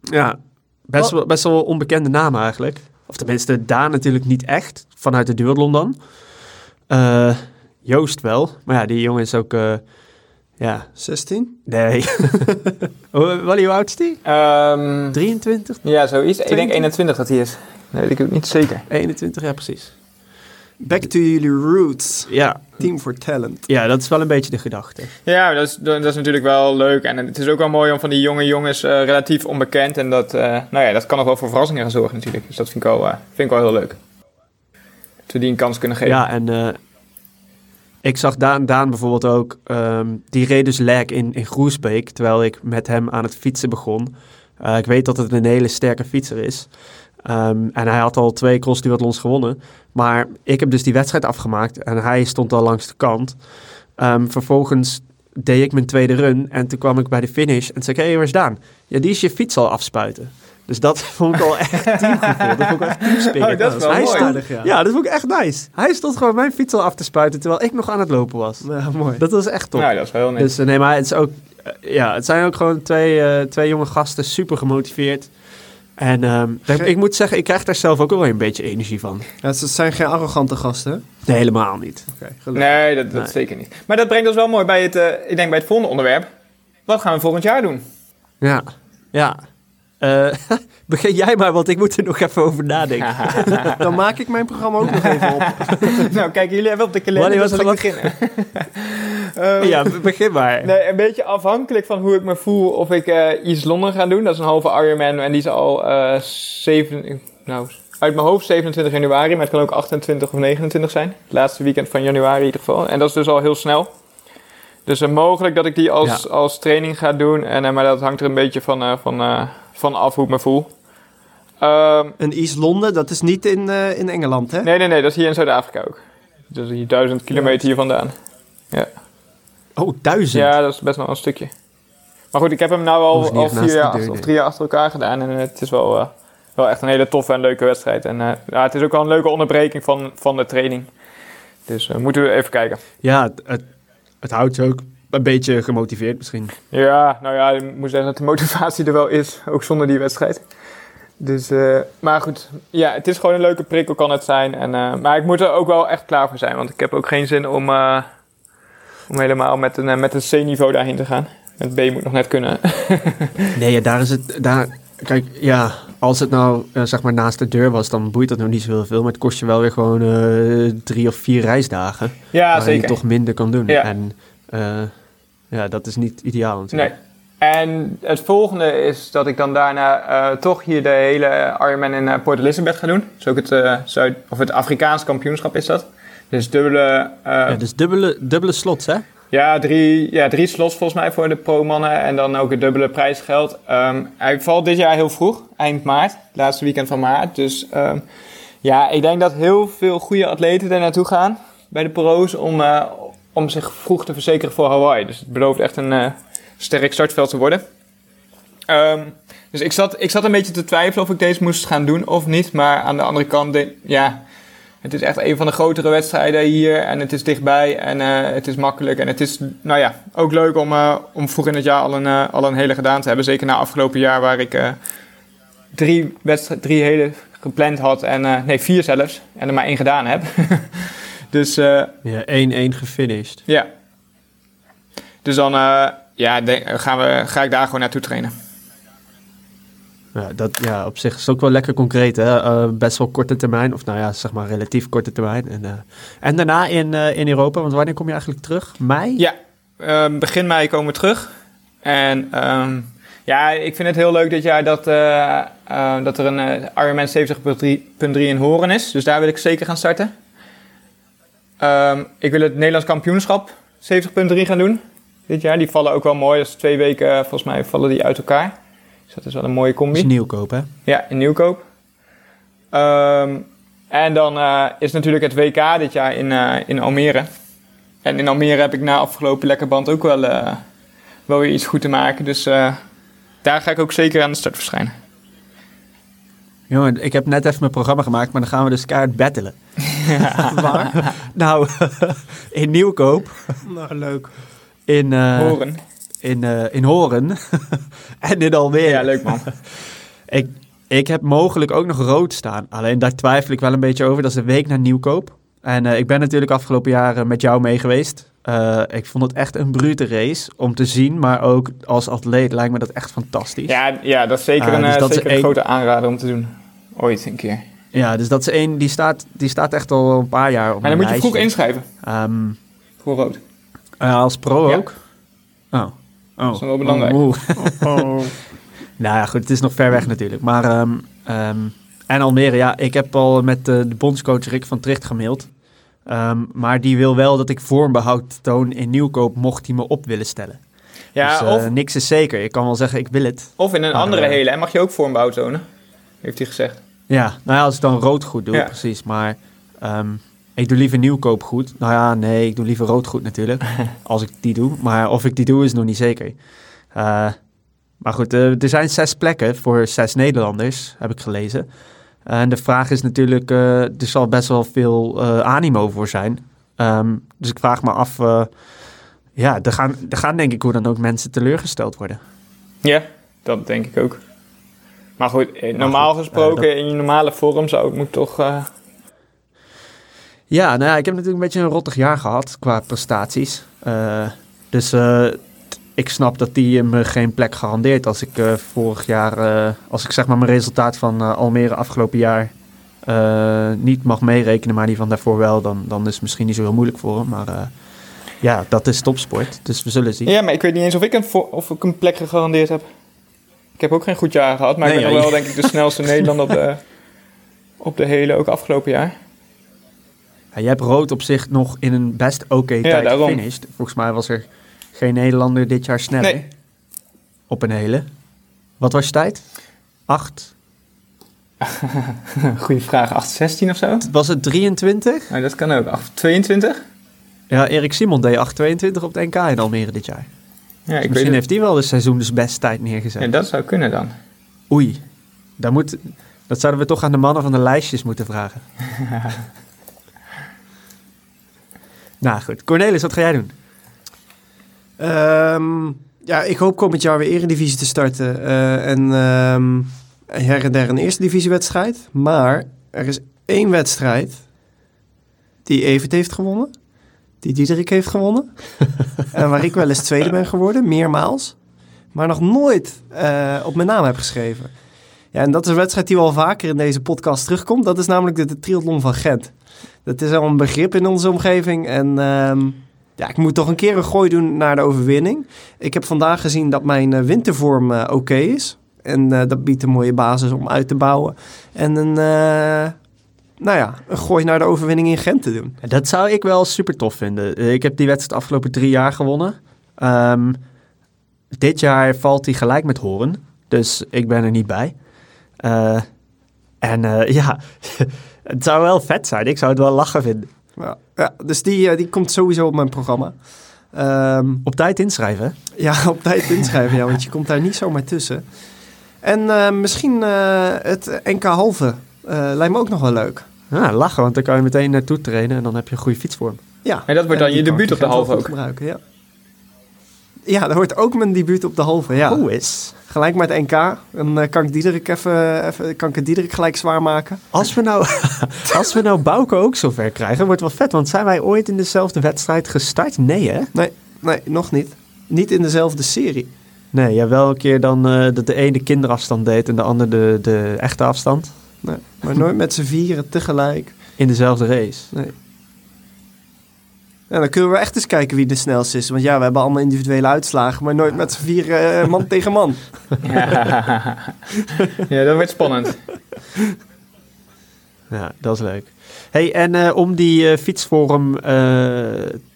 [0.00, 0.38] Ja,
[0.84, 2.80] best wel, best wel onbekende namen eigenlijk.
[3.06, 5.96] Of tenminste, Daan natuurlijk niet echt, vanuit de duathlon dan.
[6.86, 7.36] Eh,
[7.80, 9.54] Joost wel, maar ja, die jongen is ook...
[10.56, 11.60] ja, 16?
[11.64, 12.04] nee.
[13.10, 14.18] Hoe- Wally, hoe oud is die?
[14.22, 15.76] Ehm, 23?
[15.82, 16.38] ja, zoiets.
[16.38, 16.76] Ik denk 22.
[16.76, 17.56] 21 dat hij is.
[17.90, 18.80] Dat weet ik ook niet zeker.
[18.88, 19.92] 21, ja precies.
[20.78, 22.26] Back to jullie roots.
[22.30, 23.64] Ja, Team for Talent.
[23.66, 25.02] ja, dat is wel een beetje de gedachte.
[25.22, 27.02] Ja, dat is, dat is natuurlijk wel leuk.
[27.02, 29.98] En het is ook wel mooi om van die jonge jongens eh, relatief onbekend.
[29.98, 32.46] En dat, eh, nou ja, dat kan nog wel voor verrassingen gaan zorgen natuurlijk.
[32.46, 33.94] Dus dat vind ik wel, eh, vind ik wel heel leuk.
[35.24, 36.14] Dat we die een kans kunnen geven.
[36.14, 36.68] Ja, en eh,
[38.06, 42.44] ik zag Daan, Daan bijvoorbeeld ook, ehm, die reed dus leg in, in Groesbeek, terwijl
[42.44, 44.14] ik met hem aan het fietsen begon.
[44.58, 46.68] Eh, ik weet dat het een hele sterke fietser is.
[47.22, 49.60] Ehm, en hij had al twee cross duathlons gewonnen.
[49.92, 53.36] Maar ik heb dus die wedstrijd afgemaakt en hij stond al langs de kant.
[53.94, 55.00] Ehm, vervolgens
[55.32, 58.02] deed ik mijn tweede run en toen kwam ik bij de finish en zei ik,
[58.02, 58.58] hé, hey, waar is Daan?
[58.86, 60.30] Ja, die is je fiets al afspuiten.
[60.66, 62.56] Dus dat vond ik al echt teamgevoel.
[62.56, 63.42] Dat vond ik echt teamspirit.
[63.52, 64.16] Oh, dat is wel Hij mooi.
[64.16, 64.60] stond- ja.
[64.64, 65.66] ja, dat vond ik echt nice.
[65.74, 68.38] Hij stond gewoon mijn fiets al af te spuiten terwijl ik nog aan het lopen
[68.38, 68.60] was.
[68.68, 69.18] Ja, mooi.
[69.18, 69.80] Dat was echt top.
[69.80, 70.50] Nou, dat is wel heel netjes.
[70.50, 71.30] dus eh, nee, maar het is ook,
[71.62, 75.28] eh, ja, het zijn ook gewoon twee, eh, twee jonge gasten, super gemotiveerd.
[75.94, 76.50] En ehm,
[76.84, 79.22] ik moet zeggen, ik krijg daar zelf ook wel een beetje energie van.
[79.40, 81.04] Ja, ze zijn geen arrogante gasten.
[81.26, 82.04] Nee, helemaal niet.
[82.44, 83.30] Nee, dat, dat Nee.
[83.32, 83.74] zeker niet.
[83.86, 86.26] Maar dat brengt ons wel mooi bij het, eh, ik denk bij het volgende onderwerp.
[86.84, 87.82] Wat gaan we volgend jaar doen?
[88.38, 88.62] Ja,
[89.10, 89.36] ja.
[90.06, 93.16] Eh, begin jij maar, want ik moet er nog even over nadenken.
[93.78, 95.42] Dan maak ik mijn programma ook nog even op.
[96.16, 97.28] nou, kijk, jullie hebben op de kalender.
[97.38, 98.12] Wanneer was het ik beginnen.
[99.34, 100.64] Ehm, Ja, be- begin maar.
[100.64, 104.06] Nee, een beetje afhankelijk van hoe ik me voel of ik eh East Londen ga
[104.06, 104.24] doen.
[104.24, 108.46] Dat is een halve Ironman en die is al eh 7, nou, uit mijn hoofd
[108.46, 111.08] 27 januari, maar het kan ook 28 of 29 zijn.
[111.08, 112.88] Het laatste weekend van januari in ieder geval.
[112.88, 113.88] En dat is dus al heel snel.
[114.86, 118.00] Dus uh, mogelijk dat ik die als, als training ga doen, en, uh, maar dat
[118.00, 120.66] hangt er een beetje van, uh, van, van af hoe ik me voel.
[121.62, 124.62] Um, en East Londen, dat is niet in, in Engeland, hè?
[124.62, 125.98] Nee, nee, nee, dat is hier in Zuid-Afrika ook.
[126.54, 128.10] Is hier duizend kilometer hier vandaan.
[128.68, 128.88] Ja.
[129.74, 130.42] Oh, duizend?
[130.42, 131.48] Ja, dat is best wel een stukje.
[132.30, 134.60] Maar goed, ik heb hem nu al, al vier jaar achter, of drie jaar achter
[134.60, 135.22] elkaar gedaan.
[135.22, 136.10] En het is wel,
[136.54, 138.04] wel echt een hele toffe en leuke wedstrijd.
[138.04, 140.84] En ja, het is ook wel een leuke onderbreking van, van de training.
[141.64, 142.78] Dus moeten we even kijken.
[143.00, 143.62] Ja, het,
[144.26, 146.50] het, houdt je ook een beetje gemotiveerd misschien.
[146.68, 149.40] Ja, nou ja, ik moet zeggen dat de motivatie er wel is.
[149.48, 150.42] Ook zonder die wedstrijd.
[151.16, 154.54] Dus, uh, maar goed, ja, het is gewoon een leuke prikkel kan het zijn.
[154.54, 156.56] En, uh, maar ik moet er ook wel echt klaar voor zijn.
[156.56, 158.02] Want ik heb ook geen zin om, uh,
[159.08, 161.28] om helemaal met een, met een C-niveau daarheen te gaan.
[161.58, 162.58] Het B moet nog net kunnen.
[163.58, 164.38] nee, ja, daar is het...
[164.42, 165.72] Daar, kijk, ja,
[166.06, 168.62] als het nou uh, zeg maar naast de deur was, dan boeit dat nog niet
[168.62, 169.02] zo heel veel.
[169.02, 172.12] Maar het kost je wel weer gewoon uh, drie of vier reisdagen.
[172.30, 172.80] Ja, waar zeker.
[172.80, 173.66] je toch minder kan doen.
[173.66, 173.82] Ja.
[173.82, 174.12] En
[174.50, 174.82] uh,
[175.48, 176.90] ja, dat is niet ideaal natuurlijk.
[176.90, 177.50] Nee.
[177.50, 182.38] En het volgende is dat ik dan daarna toch hier de hele Ironman in Port
[182.38, 183.04] Elizabeth ga doen.
[183.16, 183.48] Dus ook het,
[183.84, 185.86] Zuid of het Afrikaans kampioenschap is dat.
[186.28, 187.10] Dus dubbele...
[187.24, 188.96] ja, dus dubbele, dubbele slots, hè?
[189.28, 192.88] Ja drie, ja, drie slots volgens mij voor de pro-mannen en dan ook het dubbele
[192.88, 193.58] prijsgeld.
[193.70, 197.36] Um, hij valt dit jaar heel vroeg, eind maart, laatste weekend van maart.
[197.36, 198.04] Dus um,
[198.60, 202.60] ja, ik denk dat heel veel goede atleten er naartoe gaan bij de pro's om,
[202.60, 202.82] uh,
[203.32, 205.06] om zich vroeg te verzekeren voor Hawaii.
[205.06, 206.06] Dus het belooft echt een uh,
[206.56, 207.62] sterk startveld te worden.
[208.70, 209.14] Um,
[209.50, 212.06] dus ik zat, ik zat een beetje te twijfelen of ik deze moest gaan doen
[212.06, 212.52] of niet.
[212.52, 214.22] Maar aan de andere kant, ja,
[214.86, 216.78] het is echt een van de grotere wedstrijden hier.
[216.78, 218.98] En het is dichtbij en uh, het is makkelijk.
[218.98, 221.94] En het is, nou ja, ook leuk om, uh, om vroeg in het jaar al
[221.94, 223.24] een, uh, al een hele gedaan te hebben.
[223.24, 224.58] Zeker na afgelopen jaar waar ik
[225.74, 226.16] drie,
[226.60, 228.02] drie hele gepland had.
[228.02, 229.20] En, nee, vier zelfs.
[229.38, 230.22] En er maar één gedaan heb.
[231.30, 231.54] dus...
[231.54, 233.42] ja, 1-1 gefinished.
[233.44, 233.66] Ja.
[235.22, 235.52] Dus dan
[236.14, 238.45] ja, gaan we, ga ik daar gewoon naartoe trainen.
[240.16, 242.16] Ja, dat, ja, op zich is ook wel lekker concreet.
[242.16, 242.40] Hè?
[242.40, 245.48] Eh, best wel korte termijn, of nou ja, zeg maar relatief korte termijn.
[245.48, 245.70] En, eh,
[246.20, 248.74] en daarna in, eh, in Europa, want wanneer kom je eigenlijk terug?
[248.78, 249.18] Mei?
[249.18, 249.34] Ja,
[249.78, 251.30] ehm, begin mei komen we terug.
[251.80, 252.80] En ehm,
[253.24, 254.84] ja, ik vind het heel leuk dit jaar dat,
[256.04, 258.90] dat er een Ironman 70.3 in Horen is.
[258.90, 260.14] Dus daar wil ik zeker gaan starten.
[261.56, 264.80] Ehm, ik wil het Nederlands kampioenschap 70.3 gaan doen
[265.26, 265.58] dit jaar.
[265.58, 266.38] Die vallen ook wel mooi.
[266.38, 268.64] Dat is twee weken, volgens mij vallen die uit elkaar.
[269.06, 270.04] Dus dat is wel een mooie Dat is combi.
[270.06, 270.60] nieuwkoop, hè?
[270.84, 271.64] Ja, in Nieuwkoop.
[272.70, 273.36] Ehm,
[273.88, 277.24] en dan eh, is natuurlijk het WK dit jaar in, eh, in Almere.
[278.02, 280.52] En in Almere heb ik na afgelopen lekker band ook wel, eh,
[281.24, 282.24] wel weer iets goed te maken.
[282.24, 282.74] Dus eh,
[283.42, 284.92] daar ga ik ook zeker aan de start verschijnen.
[286.68, 289.54] Jongen, ik heb net even mijn programma gemaakt, maar dan gaan we dus keihard battelen.
[290.62, 291.14] Waar?
[291.34, 291.68] Nou,
[292.50, 293.30] in Nieuwkoop,
[293.68, 294.28] nou, leuk.
[294.84, 295.76] in, eh, Horen.
[296.26, 297.30] In, eh, in Horen
[298.18, 298.88] en in Almere.
[298.88, 299.40] Ja, leuk man.
[300.28, 300.46] Ik,
[300.88, 302.66] ik heb mogelijk ook nog rood staan.
[302.70, 304.22] Alleen daar twijfel ik wel een beetje over.
[304.22, 305.36] Dat is de week naar Nieuwkoop.
[305.60, 308.30] En eh, ik ben natuurlijk afgelopen jaren met jou mee geweest.
[308.42, 311.18] Eh, ik vond het echt een brute race om te zien.
[311.18, 313.68] Maar ook als atleet lijkt me dat echt fantastisch.
[313.68, 316.26] Ja, ja dat is zeker Ah, een, dus dat zeker een grote aanrader om te
[316.26, 316.46] doen.
[316.96, 317.62] Ooit een keer.
[317.90, 320.80] Ja, dus dat is één, die staat, die staat echt al een paar jaar op
[320.80, 321.82] Maar dan moet je vroeg inschrijven.
[322.04, 322.32] Ehm,
[323.02, 323.38] Voor rood.
[323.98, 324.76] als pro Ja.
[324.76, 324.92] ook?
[325.70, 325.86] Oh.
[326.36, 326.52] Oh.
[326.52, 327.12] is wel belangrijk.
[327.14, 327.36] Oeh.
[328.96, 330.42] nou ja, goed, het is nog ver weg natuurlijk.
[330.42, 330.90] Maar, ehm,
[331.24, 331.58] ehm,
[332.06, 335.48] en Almere, ja, ik heb al met eh, de bondscoach Rick van Tricht gemaild.
[336.04, 340.06] Ehm, maar die wil wel dat ik vormbehoud toon in Nieuwkoop, mocht hij me op
[340.06, 340.60] willen stellen.
[341.12, 342.42] Ja, dus, eh, of, niks is zeker.
[342.42, 343.52] Ik kan wel zeggen, ik wil het.
[343.56, 344.50] of in een maar, andere eh, hele.
[344.50, 345.62] En mag je ook vormbouw tonen.
[346.20, 346.80] Heeft hij gezegd.
[347.06, 348.64] Ja, nou ja, als ik dan rood goed doe, Ja.
[348.64, 349.02] precies.
[349.02, 349.36] Maar
[349.80, 350.06] ehm,
[350.56, 351.78] ik doe liever Nieuwkoop goed.
[351.78, 353.62] Nou ja, nee, ik doe liever rood goed natuurlijk.
[354.02, 354.72] als ik die doe.
[354.82, 356.32] Maar of ik die doe, is nog niet zeker.
[356.88, 357.32] Eh,
[357.96, 361.70] maar goed, eh, er zijn zes plekken voor zes Nederlanders, heb ik gelezen.
[362.22, 366.38] En de vraag is natuurlijk, eh, er zal best wel veel animo voor zijn.
[366.76, 368.16] Ehm, dus ik vraag me af,
[369.32, 372.18] ja, er gaan, er gaan denk ik hoe dan ook mensen teleurgesteld worden.
[372.80, 373.02] Ja,
[373.42, 374.18] dat denk ik ook.
[375.16, 378.64] Maar goed, normaal goed, gesproken, in je normale vorm zou ik moet toch...
[380.48, 383.64] Ja, nou ja, ik heb natuurlijk een beetje een rottig jaar gehad qua prestaties.
[383.78, 384.26] Eh,
[384.68, 385.26] dus eh,
[385.94, 390.12] ik snap dat die me geen plek garandeert als ik eh, vorig jaar, als ik
[390.12, 392.50] zeg maar mijn resultaat van Almere afgelopen jaar
[393.78, 396.62] niet mag meerekenen, maar die van daarvoor wel, dan, dan is het misschien niet zo
[396.62, 397.28] heel moeilijk voor hem.
[397.28, 397.70] Maar
[398.40, 400.28] ja, dat is topsport, dus we zullen zien.
[400.28, 402.82] Ja, maar ik weet niet eens of ik een, of ik een plek gegarandeerd heb.
[403.74, 405.54] Ik heb ook geen goed jaar gehad, maar Nee, ik ben ja, wel denk ik
[405.54, 406.74] de snelste Nederlander op de,
[407.76, 409.16] op de hele, ook afgelopen jaar.
[410.56, 413.28] Ja, je hebt rood op zich nog in een best oké tijd daarom.
[413.28, 413.66] gefinished.
[413.76, 414.46] Volgens mij was er
[414.92, 416.46] geen Nederlander dit jaar sneller Nee.
[417.46, 418.02] op een hele.
[418.76, 419.42] Wat was je tijd?
[420.04, 420.54] Acht?
[422.58, 423.98] Goeie vraag, 8,16 of zo?
[424.12, 425.30] Was het 23?
[425.30, 425.86] Nou, dat kan ook.
[425.86, 426.82] 8,22?
[427.48, 430.26] Ja, Erik Simon deed 8,22 op het NK in Almere dit jaar.
[430.82, 433.22] Ja, ik weet Misschien heeft hij wel de seizoens best tijd neergezet.
[433.22, 434.08] Ja, dat zou kunnen dan.
[434.72, 435.02] Oei,
[435.56, 435.96] daar moet,
[436.46, 438.60] dat zouden we toch aan de mannen van de lijstjes moeten vragen.
[442.18, 443.50] nou goed, Cornelis, wat ga jij doen?
[444.96, 445.92] Ehm,
[446.24, 448.44] ja, ik hoop komend jaar weer Eredivisie te starten.
[448.44, 449.82] eh, en ehm,
[450.26, 452.08] her en der een Eerste Divisiewedstrijd.
[452.10, 454.34] Maar er is één wedstrijd
[455.62, 456.70] die Evert heeft gewonnen.
[457.38, 458.52] Die Diederik heeft gewonnen.
[459.32, 461.56] en waar ik wel eens tweede ben geworden, meermaals.
[462.12, 464.70] Maar nog nooit eh, op mijn naam heb geschreven.
[465.30, 467.84] Ja, en dat is een wedstrijd die wel vaker in deze podcast terugkomt.
[467.84, 469.52] Dat is namelijk de, de triathlon van Gent.
[470.02, 471.86] Dat is al een begrip in onze omgeving.
[471.86, 472.60] En ehm,
[473.16, 475.46] ja, ik moet toch een keer een gooi doen naar de overwinning.
[475.78, 478.78] Ik heb vandaag gezien dat mijn eh, wintervorm eh, oké is.
[479.02, 481.36] En eh, dat biedt een mooie basis om uit te bouwen.
[481.72, 482.12] En een,
[483.58, 485.76] nou ja, een gooi naar de overwinning in Gent te doen.
[485.80, 487.56] Dat zou ik wel super tof vinden.
[487.56, 489.54] Ik heb die wedstrijd de afgelopen drie jaar gewonnen.
[489.94, 490.52] Ehm,
[491.48, 493.34] dit jaar valt hij gelijk met Horen.
[493.68, 494.94] Dus ik ben er niet bij.
[495.66, 496.00] Eh,
[496.78, 497.58] en eh, ja,
[498.42, 499.46] het zou wel vet zijn.
[499.46, 500.48] Ik zou het wel lachen vinden.
[500.74, 503.32] Ja, ja, dus die, eh, die komt sowieso op mijn programma.
[503.92, 505.54] Ehm, Op tijd inschrijven.
[505.76, 508.44] ja, op tijd inschrijven, ja, want je komt daar niet zomaar tussen.
[509.20, 513.44] En eh, misschien eh, het NK halve eh, lijkt me ook nog wel leuk.
[513.68, 516.18] Ja, lachen, want dan kan je meteen naartoe trainen en dan heb je een goede
[516.18, 516.58] fietsvorm.
[516.82, 517.02] Ja.
[517.06, 518.44] En dat wordt dan je debuut op de halve ook.
[518.44, 518.98] gebruiken, ja.
[520.44, 522.36] Ja, dat wordt ook mijn debuut op de halve, ja.
[522.36, 522.94] Hoe is?
[523.16, 523.72] Gelijk met NK.
[524.10, 527.38] En eh, kan ik Diederik even, even, kan ik het Diederik gelijk zwaar maken.
[527.50, 528.06] Als we nou,
[528.78, 530.92] als we nou Bouke ook zover krijgen, wordt wel vet.
[530.92, 533.18] Want zijn wij ooit in dezelfde wedstrijd gestart?
[533.18, 533.60] Nee, hè?
[533.72, 534.94] Nee, nee, nog niet.
[535.26, 536.48] Niet in dezelfde serie.
[536.90, 540.10] Nee, ja, wel een keer dan eh, dat de ene kinderafstand deed en de ander
[540.10, 541.52] de, de echte afstand.
[541.80, 543.94] Nee, maar nooit met z'n vieren tegelijk.
[544.16, 545.00] In dezelfde race.
[545.08, 545.30] Nee.
[547.28, 549.08] Ja, dan kunnen we echt eens kijken wie de snelste is.
[549.08, 552.52] Want ja, we hebben allemaal individuele uitslagen, maar nooit met z'n vieren eh, man tegen
[552.52, 552.74] man.
[553.22, 554.16] Ja.
[555.08, 555.98] ja, dat wordt spannend.
[558.10, 558.92] Ja, dat is leuk.
[559.30, 561.42] Hey, en eh, om die eh, fietsforum eh,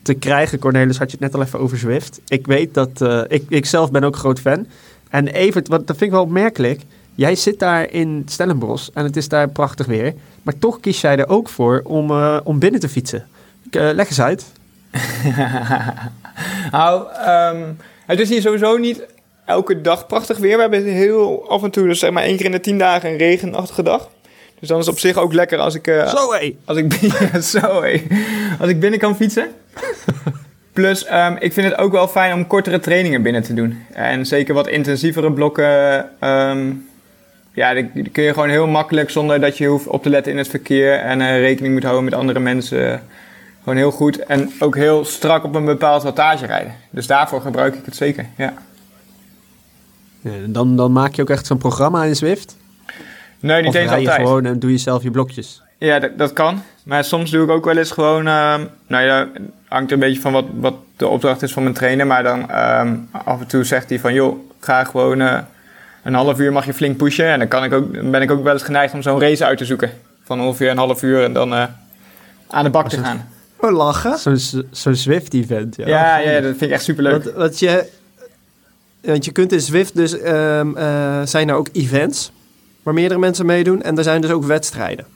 [0.02, 2.20] te krijgen, Cornelis, had je het net al even over Zwift.
[2.28, 4.66] Ik weet dat, eh, ik, ik zelf ben ook groot fan.
[5.09, 6.80] En Evert, wat, dat vind ik wel opmerkelijk.
[7.14, 10.14] Jij zit daar in Stellenbosch en het is daar prachtig weer.
[10.42, 13.26] Maar toch kies jij er ook voor om, eh, om binnen te fietsen.
[13.70, 14.46] Leg eens uit.
[16.72, 17.62] nou, ehm,
[18.07, 19.03] het is hier sowieso niet
[19.46, 20.55] elke dag prachtig weer.
[20.57, 23.11] We hebben heel af en toe, dus zeg maar één keer in de tien dagen,
[23.11, 24.09] een regenachtige dag.
[24.59, 26.57] Dus dan is het op zich ook lekker als ik, eh, Zo hé!
[26.64, 26.92] als ik,
[27.33, 28.03] ja, zo, hé.
[28.61, 29.48] als ik binnen kan fietsen.
[30.72, 33.85] Plus, ehm, ik vind het ook wel fijn om kortere trainingen binnen te doen.
[33.92, 36.07] En zeker wat intensievere blokken.
[36.20, 36.72] ehm,
[37.53, 40.33] ja, die, die kun je gewoon heel makkelijk zonder dat je hoeft op te letten
[40.33, 43.03] in het verkeer en eh, rekening moet houden met andere mensen.
[43.62, 46.75] Gewoon heel goed en ook heel strak op een bepaald wattage rijden.
[46.90, 48.55] Dus daarvoor gebruik ik het zeker, ja.
[50.20, 52.57] Ja, dan, dan maak je ook echt zo'n programma in Zwift.
[53.40, 54.23] Nee, niet of eens altijd.
[54.23, 55.62] gewoon en doe je zelf je blokjes.
[55.79, 56.62] Ja, dat, dat kan.
[56.83, 58.27] Maar soms doe ik ook wel eens gewoon...
[58.27, 59.29] ehm, nou ja,
[59.68, 62.07] hangt een beetje van wat, wat de opdracht is van mijn trainer.
[62.07, 64.14] Maar dan ehm, af en toe zegt hij van...
[64.14, 65.38] joh, ga gewoon eh,
[66.03, 67.27] een half uur mag je flink pushen.
[67.27, 69.44] En dan, kan ik ook, dan ben ik ook wel eens geneigd om zo'n race
[69.44, 69.90] uit te zoeken.
[70.25, 71.64] Van ongeveer een half uur en dan eh,
[72.49, 73.29] aan de bak te gaan.
[73.61, 74.18] Oh, lachen.
[74.18, 75.77] Zo'n zo'n Zwift-event.
[75.77, 77.25] Ja, Ja, ja, dat vind ik echt superleuk.
[77.25, 77.88] Want, want, je,
[79.01, 80.18] want je kunt in Zwift dus...
[80.18, 82.33] ehm, eh, zijn er ook events
[82.83, 83.83] waar meerdere mensen meedoen.
[83.83, 85.07] En er zijn dus ook wedstrijden.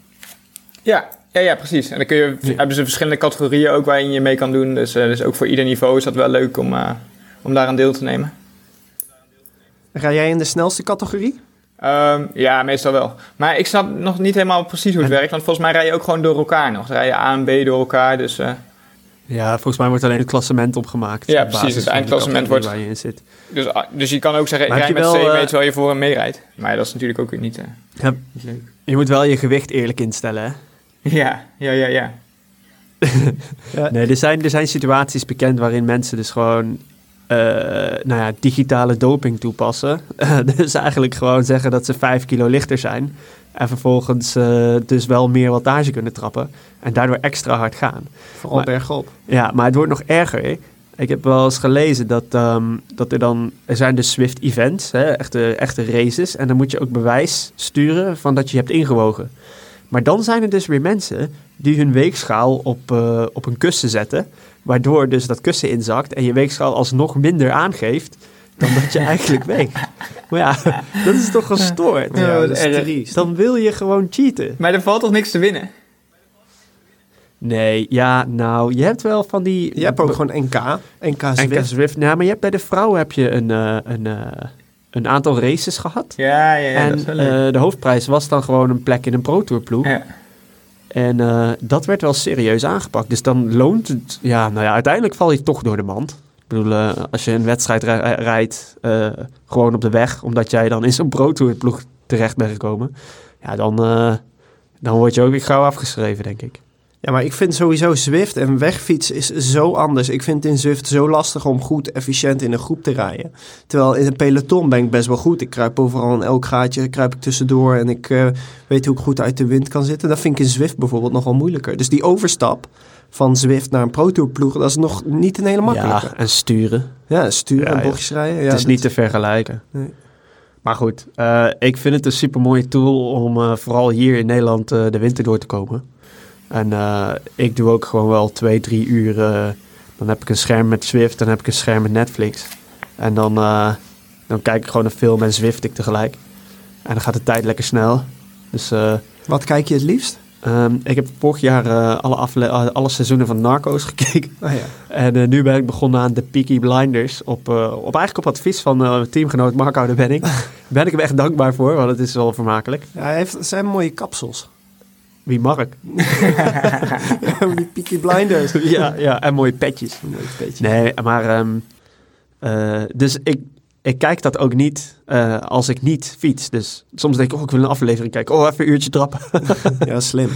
[0.82, 1.90] Ja, ja, ja, precies.
[1.90, 4.74] En dan kun je, hebben ze verschillende categorieën ook waarin je mee kan doen.
[4.74, 6.90] Dus, eh, dus ook voor ieder niveau is dat wel leuk om, eh,
[7.42, 8.32] om daaraan deel te nemen.
[9.94, 11.40] Ga jij in de snelste categorie?
[11.84, 13.14] Ehm, ja, meestal wel.
[13.36, 15.30] Maar ik snap nog niet helemaal precies hoe het werkt.
[15.30, 16.86] Want volgens mij rij je ook gewoon door elkaar nog.
[16.86, 18.18] Dan rij je A en B door elkaar.
[18.18, 18.50] Dus eh,
[19.26, 21.26] Ja, volgens mij wordt alleen het klassement opgemaakt.
[21.26, 23.22] Ja, precies, het van de eindklassement wordt- Waar je in zit.
[23.48, 25.32] Dus, ah, dus je kan ook zeggen, Maar ik heb rij je met wel, C
[25.32, 26.40] mee eh, terwijl je voor hem meerijdt.
[26.54, 27.64] Maar dat is natuurlijk ook weer niet, eh,
[28.02, 28.62] Ja, niet leuk.
[28.84, 30.50] je moet wel je gewicht eerlijk instellen, hè?
[31.18, 32.12] Ja, ja, ja, ja.
[33.70, 33.88] Ja.
[33.90, 36.78] Nee, er zijn, er zijn situaties bekend waarin mensen dus gewoon...
[37.26, 37.36] eh,
[38.04, 40.00] nou ja, digitale doping toepassen.
[40.56, 43.16] dus eigenlijk gewoon zeggen dat ze 5 kilo lichter zijn.
[43.52, 46.50] En vervolgens eh, dus wel meer wattage kunnen trappen.
[46.80, 48.06] En daardoor extra hard gaan.
[48.38, 49.08] Vooral Maar- bergop.
[49.24, 50.58] Ja, maar het wordt nog erger.
[50.96, 52.62] Ik heb wel eens gelezen dat, ehm,
[52.94, 53.50] dat er dan...
[53.64, 56.36] Er zijn dus Swift-events, hè, echte, echte races.
[56.36, 59.30] En dan moet je ook bewijs sturen van dat je hebt ingewogen.
[59.94, 63.88] Maar dan zijn er dus weer mensen die hun weegschaal op, eh, op een kussen
[63.88, 64.28] zetten.
[64.62, 68.16] Waardoor dus dat kussen inzakt en je weegschaal alsnog minder aangeeft
[68.56, 69.78] dan dat je eigenlijk weegt.
[70.30, 72.18] Maar ja, dat is toch gestoord.
[72.18, 73.14] Ja, dat is triest.
[73.14, 74.54] Dan wil je gewoon cheaten.
[74.58, 75.70] Maar er valt toch niks te winnen?
[77.38, 79.78] Nee, ja, nou, je hebt wel van die...
[79.78, 80.54] Je hebt ook gewoon NK.
[81.00, 81.68] NK NK Zwift.
[81.68, 81.96] Zwift.
[81.96, 84.48] Nou, maar je hebt bij de vrouwen heb je een, eh, een, eh,
[84.94, 86.14] een aantal races gehad.
[86.16, 87.46] Ja, ja, ja dat is en wel leuk.
[87.46, 89.86] eh, de hoofdprijs was dan gewoon een plek in een Pro Tour ploeg.
[89.86, 90.02] ja.
[90.88, 93.08] En eh, dat werd wel serieus aangepakt.
[93.10, 94.18] Dus dan loont het...
[94.22, 96.10] Ja, nou ja, uiteindelijk val je toch door de mand.
[96.36, 98.76] Ik bedoel, eh, als je een wedstrijd ri- rijdt,
[99.46, 100.22] gewoon op de weg...
[100.22, 102.94] omdat jij dan in zo'n Pro Tour ploeg terecht bent gekomen...
[103.42, 103.76] ja, dan,
[104.80, 106.60] dan word je ook weer gauw afgeschreven, denk ik.
[107.04, 110.08] Ja, maar ik vind sowieso Zwift en wegfietsen is zo anders.
[110.08, 113.32] Ik vind het in Zwift zo lastig om goed efficiënt in een groep te rijden.
[113.66, 115.40] Terwijl in een peloton ben ik best wel goed.
[115.40, 118.26] Ik kruip overal in elk gaatje, kruip ik tussendoor en ik eh,
[118.66, 120.08] weet hoe ik goed uit de wind kan zitten.
[120.08, 121.76] Dat vind ik in Zwift bijvoorbeeld nog wel moeilijker.
[121.76, 122.66] Dus die overstap
[123.10, 126.06] van Zwift naar een Pro Tour ploeg, dat is nog niet een hele makkelijke.
[126.06, 126.90] Ja, en sturen.
[127.06, 127.82] Ja, sturen Ja, en ja.
[127.82, 128.42] bochtjes rijden.
[128.42, 129.62] Ja, het is niet te vergelijken.
[129.70, 129.92] Nee.
[130.62, 134.26] Maar goed, eh, ik vind het een super mooie tool om eh, vooral hier in
[134.26, 135.92] Nederland de winter door te komen.
[136.54, 139.20] En eh, ik doe ook gewoon wel twee, drie uur.
[139.24, 139.48] eh,
[139.96, 142.46] dan heb ik een scherm met Zwift, dan heb ik een scherm met Netflix.
[142.96, 143.74] En dan, eh,
[144.26, 146.14] dan kijk ik gewoon een film en Zwift ik tegelijk.
[146.82, 148.04] En dan gaat de tijd lekker snel.
[148.50, 148.72] Dus
[149.26, 150.18] Wat kijk je het liefst?
[150.40, 154.36] ehm, ik heb vorig jaar alle, alle seizoenen van Narcos gekeken.
[154.40, 154.94] Oh ja.
[154.94, 157.24] En nu ben ik begonnen aan de Peaky Blinders.
[157.24, 160.24] Op, op eigenlijk op advies van teamgenoot Marco de Benning.
[160.68, 162.86] ben ik hem echt dankbaar voor, want het is wel vermakelijk.
[162.92, 164.48] ja hij heeft, het zijn mooie kapsels.
[165.24, 165.76] Wie Mark?
[167.56, 168.52] die Peaky Blinders.
[168.76, 169.98] ja, ja, en mooie petjes.
[170.02, 170.68] Een mooi beetje.
[170.68, 171.38] Nee, maar...
[171.38, 171.56] ehm,
[172.44, 173.40] eh, dus ik,
[173.82, 176.50] ik kijk dat ook niet eh, als ik niet fiets.
[176.50, 178.34] Dus soms denk ik, oh, ik wil een aflevering kijken.
[178.34, 179.20] Oh, even een uurtje trappen.
[179.86, 180.30] Ja, slim.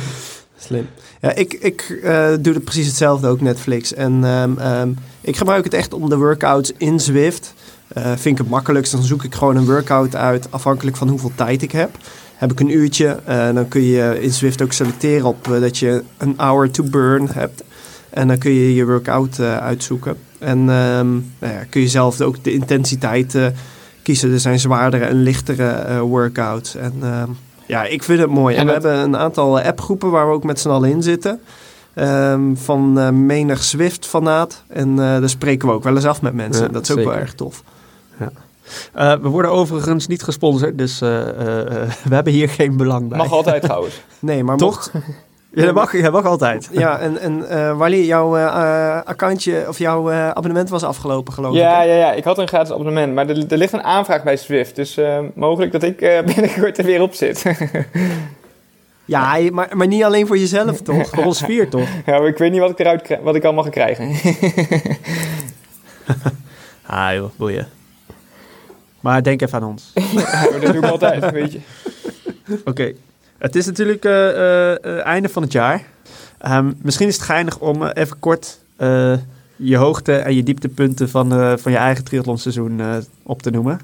[0.58, 0.88] Slim.
[1.20, 3.94] Ja, ik, ik eh, doe het precies hetzelfde ook Netflix.
[3.94, 7.54] En ehm, ehm, ik gebruik het echt om de workouts in Zwift
[7.94, 11.62] vind ik het makkelijkst, dan zoek ik gewoon een workout uit afhankelijk van hoeveel tijd
[11.62, 11.90] ik heb.
[12.38, 15.78] Heb ik een uurtje, eh, dan kun je in Zwift ook selecteren op eh, dat
[15.78, 17.62] je een hour to burn hebt.
[18.10, 20.16] En dan kun je je workout eh, uitzoeken.
[20.38, 23.36] En ehm, nou ja, kun je zelf ook de intensiteit
[24.02, 24.32] kiezen.
[24.32, 26.74] Er zijn zwaardere en lichtere workouts.
[26.74, 27.30] En ehm,
[27.66, 28.54] ja, ik vind het mooi.
[28.54, 31.02] En, En we dat- hebben een aantal appgroepen waar we ook met z'n allen in
[31.02, 31.40] zitten.
[31.94, 34.62] Ehm, van menig Zwift-fanaat.
[34.68, 36.64] En eh, daar spreken we ook wel eens af met mensen.
[36.66, 37.62] Ja, dat is ook wel erg tof.
[38.94, 41.34] Eh, we worden overigens niet gesponsord, dus eh, eh,
[42.04, 43.18] we hebben hier geen belang bij.
[43.18, 44.00] Mag altijd trouwens.
[44.18, 44.70] Nee, maar Toch?
[44.92, 45.06] mocht-
[45.52, 46.68] Ja, dat mag, dat mag altijd.
[46.72, 48.36] Ja, en, en eh Wally, jouw
[49.04, 51.58] accountje of jouw eh, abonnement was afgelopen, geloof ik.
[51.60, 54.36] Ja, ja, ja, ik had een gratis abonnement, maar er, er ligt een aanvraag bij
[54.36, 54.76] Swift.
[54.76, 57.42] Dus eh, mogelijk dat ik eh, binnenkort er weer op zit.
[59.04, 61.08] Ja, maar, maar niet alleen voor jezelf, toch?
[61.08, 61.88] Voor ons vier toch?
[62.06, 64.10] ja, maar ik weet niet wat ik eruit krijg, wat ik allemaal ga krijgen.
[66.86, 67.68] Ah joh, boeien.
[69.00, 69.92] Maar denk even aan ons.
[70.14, 71.60] ja, dat doe ik altijd, weet je.
[72.64, 72.92] Oké.
[73.38, 75.82] Het is natuurlijk eh, einde van het jaar.
[76.38, 78.58] Ehm, misschien is het geinig om even kort
[79.56, 82.80] je hoogte en je dieptepunten van, van je eigen triathlonseizoen
[83.22, 83.80] op te noemen.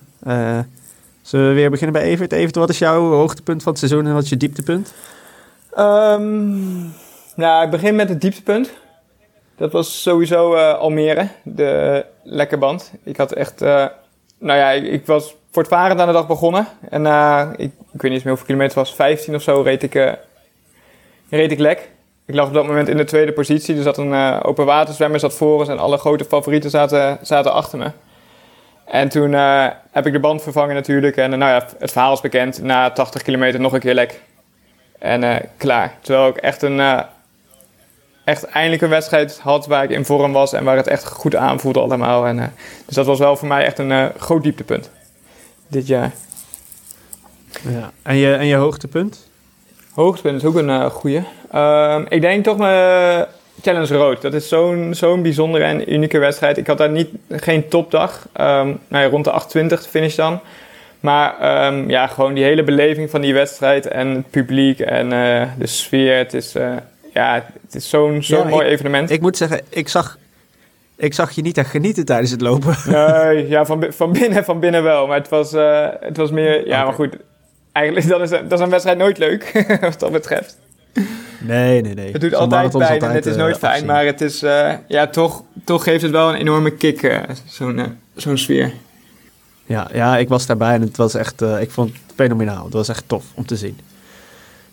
[1.22, 2.32] Zullen we weer beginnen bij Evert?
[2.32, 4.94] Evert, wat is jouw hoogtepunt van het seizoen en wat is je dieptepunt?
[5.74, 6.82] Ehm,
[7.36, 8.72] nou, ik begin met het dieptepunt.
[9.56, 12.92] Dat was sowieso Almere, de lekkerband.
[13.02, 13.62] Ik had echt,
[14.38, 16.66] nou ja, ik, ik was voortvarend aan de dag begonnen.
[16.90, 19.82] En eh, ik, ik weet niet eens meer hoeveel kilometer was, 15 of zo reed
[19.82, 20.12] ik, eh,
[21.30, 21.90] reed ik lek.
[22.26, 23.76] Ik lag op dat moment in de tweede positie.
[23.76, 27.52] Er zat een eh, open waterzwemmer zat voor ons en alle grote favorieten zaten, zaten
[27.52, 27.90] achter me.
[28.84, 29.32] En toen
[29.90, 31.16] heb ik de band vervangen natuurlijk.
[31.16, 32.62] En nou ja, het verhaal is bekend.
[32.62, 34.20] Na 80 kilometer nog een keer lek.
[34.98, 35.94] En klaar.
[36.00, 36.80] Terwijl ik echt een.
[38.24, 41.36] Echt eindelijk een wedstrijd had waar ik in vorm was en waar het echt goed
[41.36, 42.26] aanvoelde allemaal.
[42.26, 42.46] En, eh,
[42.86, 44.90] dus dat was wel voor mij echt een eh, groot dieptepunt.
[45.68, 46.12] Dit jaar.
[47.68, 47.90] Ja.
[48.02, 49.28] En, je, en je hoogtepunt?
[49.92, 51.22] Hoogtepunt is ook een eh goeie.
[51.50, 53.26] Ehm, ik denk toch mijn
[53.62, 54.22] Challenge Road.
[54.22, 56.56] Dat is zo'n zo'n bijzondere en unieke wedstrijd.
[56.56, 58.28] Ik had daar niet, geen topdag.
[58.32, 60.40] Ehm nou ja, rond de 28 de finish dan.
[61.00, 65.08] Maar ehm, ja, gewoon die hele beleving van die wedstrijd en het publiek en
[65.58, 66.16] de sfeer.
[66.16, 66.54] Het is,
[67.14, 69.10] ja, het is zo'n zo'n Ja, mooi evenement.
[69.10, 70.18] Ik moet zeggen, ik zag,
[70.96, 72.76] ik zag je niet echt genieten tijdens het lopen.
[72.90, 75.06] Nee, ja, van, van binnen van binnen wel.
[75.06, 76.66] Maar het was, eh, het was meer...
[76.66, 77.16] Ja, maar goed.
[77.72, 80.58] Eigenlijk dan is, dat is een wedstrijd nooit leuk, wat dat betreft.
[81.40, 82.12] Nee, nee, nee.
[82.12, 83.86] Het doet altijd pijn en het is eh, nooit fijn.
[83.86, 88.38] Maar het is, eh, ja, toch, toch geeft het wel een enorme kick, zo'n zo'n
[88.38, 88.72] sfeer.
[89.66, 92.64] Ja, ja, ik was daarbij en het was echt, ik vond het fenomenaal.
[92.64, 93.78] Het was echt tof om te zien.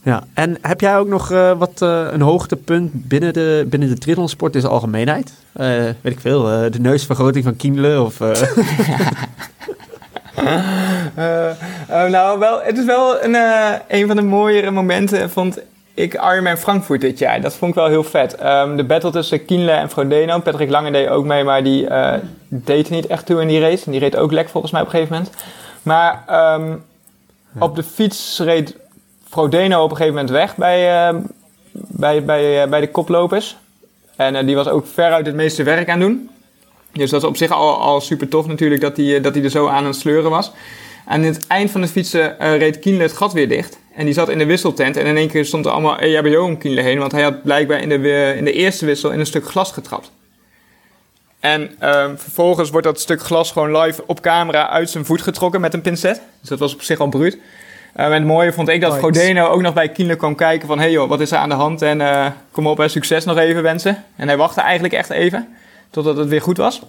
[0.03, 3.97] Ja, en heb jij ook nog eh, wat eh, een hoogtepunt binnen de, binnen de
[3.97, 5.33] triathlonsport in zijn algemeenheid?
[5.53, 5.67] Eh,
[6.01, 8.19] weet ik veel, de neusvergroting van Kienle of...
[12.09, 13.35] nou, wel, het is wel een,
[13.87, 15.59] een van de mooiere momenten, vond
[15.93, 17.41] ik Ironman Frankfurt dit jaar.
[17.41, 18.35] Dat vond ik wel heel vet.
[18.35, 20.39] Ehm, de battle tussen Kienle en Frodeno.
[20.39, 21.87] Patrick Lange deed ook mee, maar die
[22.47, 23.85] deed er niet echt toe in die race.
[23.85, 25.35] En die reed ook lek volgens mij op een gegeven moment.
[25.83, 26.75] Maar ehm,
[27.59, 28.75] op de fiets reed
[29.31, 31.19] Frodeno op een gegeven moment weg bij, ehm,
[31.71, 33.57] bij, bij, eh, bij de koplopers.
[34.15, 36.29] En eh, die was ook veruit het meeste werk aan doen.
[36.91, 39.49] Dus dat is op zich al, al super tof natuurlijk dat hij, eh, dat er
[39.49, 40.51] zo aan het sleuren was.
[41.05, 43.79] Aan het eind van het fietsen reed Kienle het gat weer dicht.
[43.95, 44.97] En die zat in de wisseltent.
[44.97, 46.99] En in één keer stond er allemaal EHBO om Kienle heen.
[46.99, 50.11] Want hij had blijkbaar in de, in de eerste wissel in een stuk glas getrapt.
[51.39, 55.61] En ehm, vervolgens wordt dat stuk glas gewoon live op camera uit zijn voet getrokken
[55.61, 56.21] met een pincet.
[56.39, 57.37] Dus dat was op zich al bruut.
[57.95, 58.97] Ehm, en het mooie vond ik dat.
[58.97, 60.77] Frodeno ook nog bij Kienle kwam kijken van...
[60.77, 61.81] hé hey joh, wat is er aan de hand?
[61.81, 64.03] En eh, kom op, hè, succes nog even wensen.
[64.15, 65.47] En hij wachtte eigenlijk echt even,
[65.89, 66.81] totdat het weer goed was.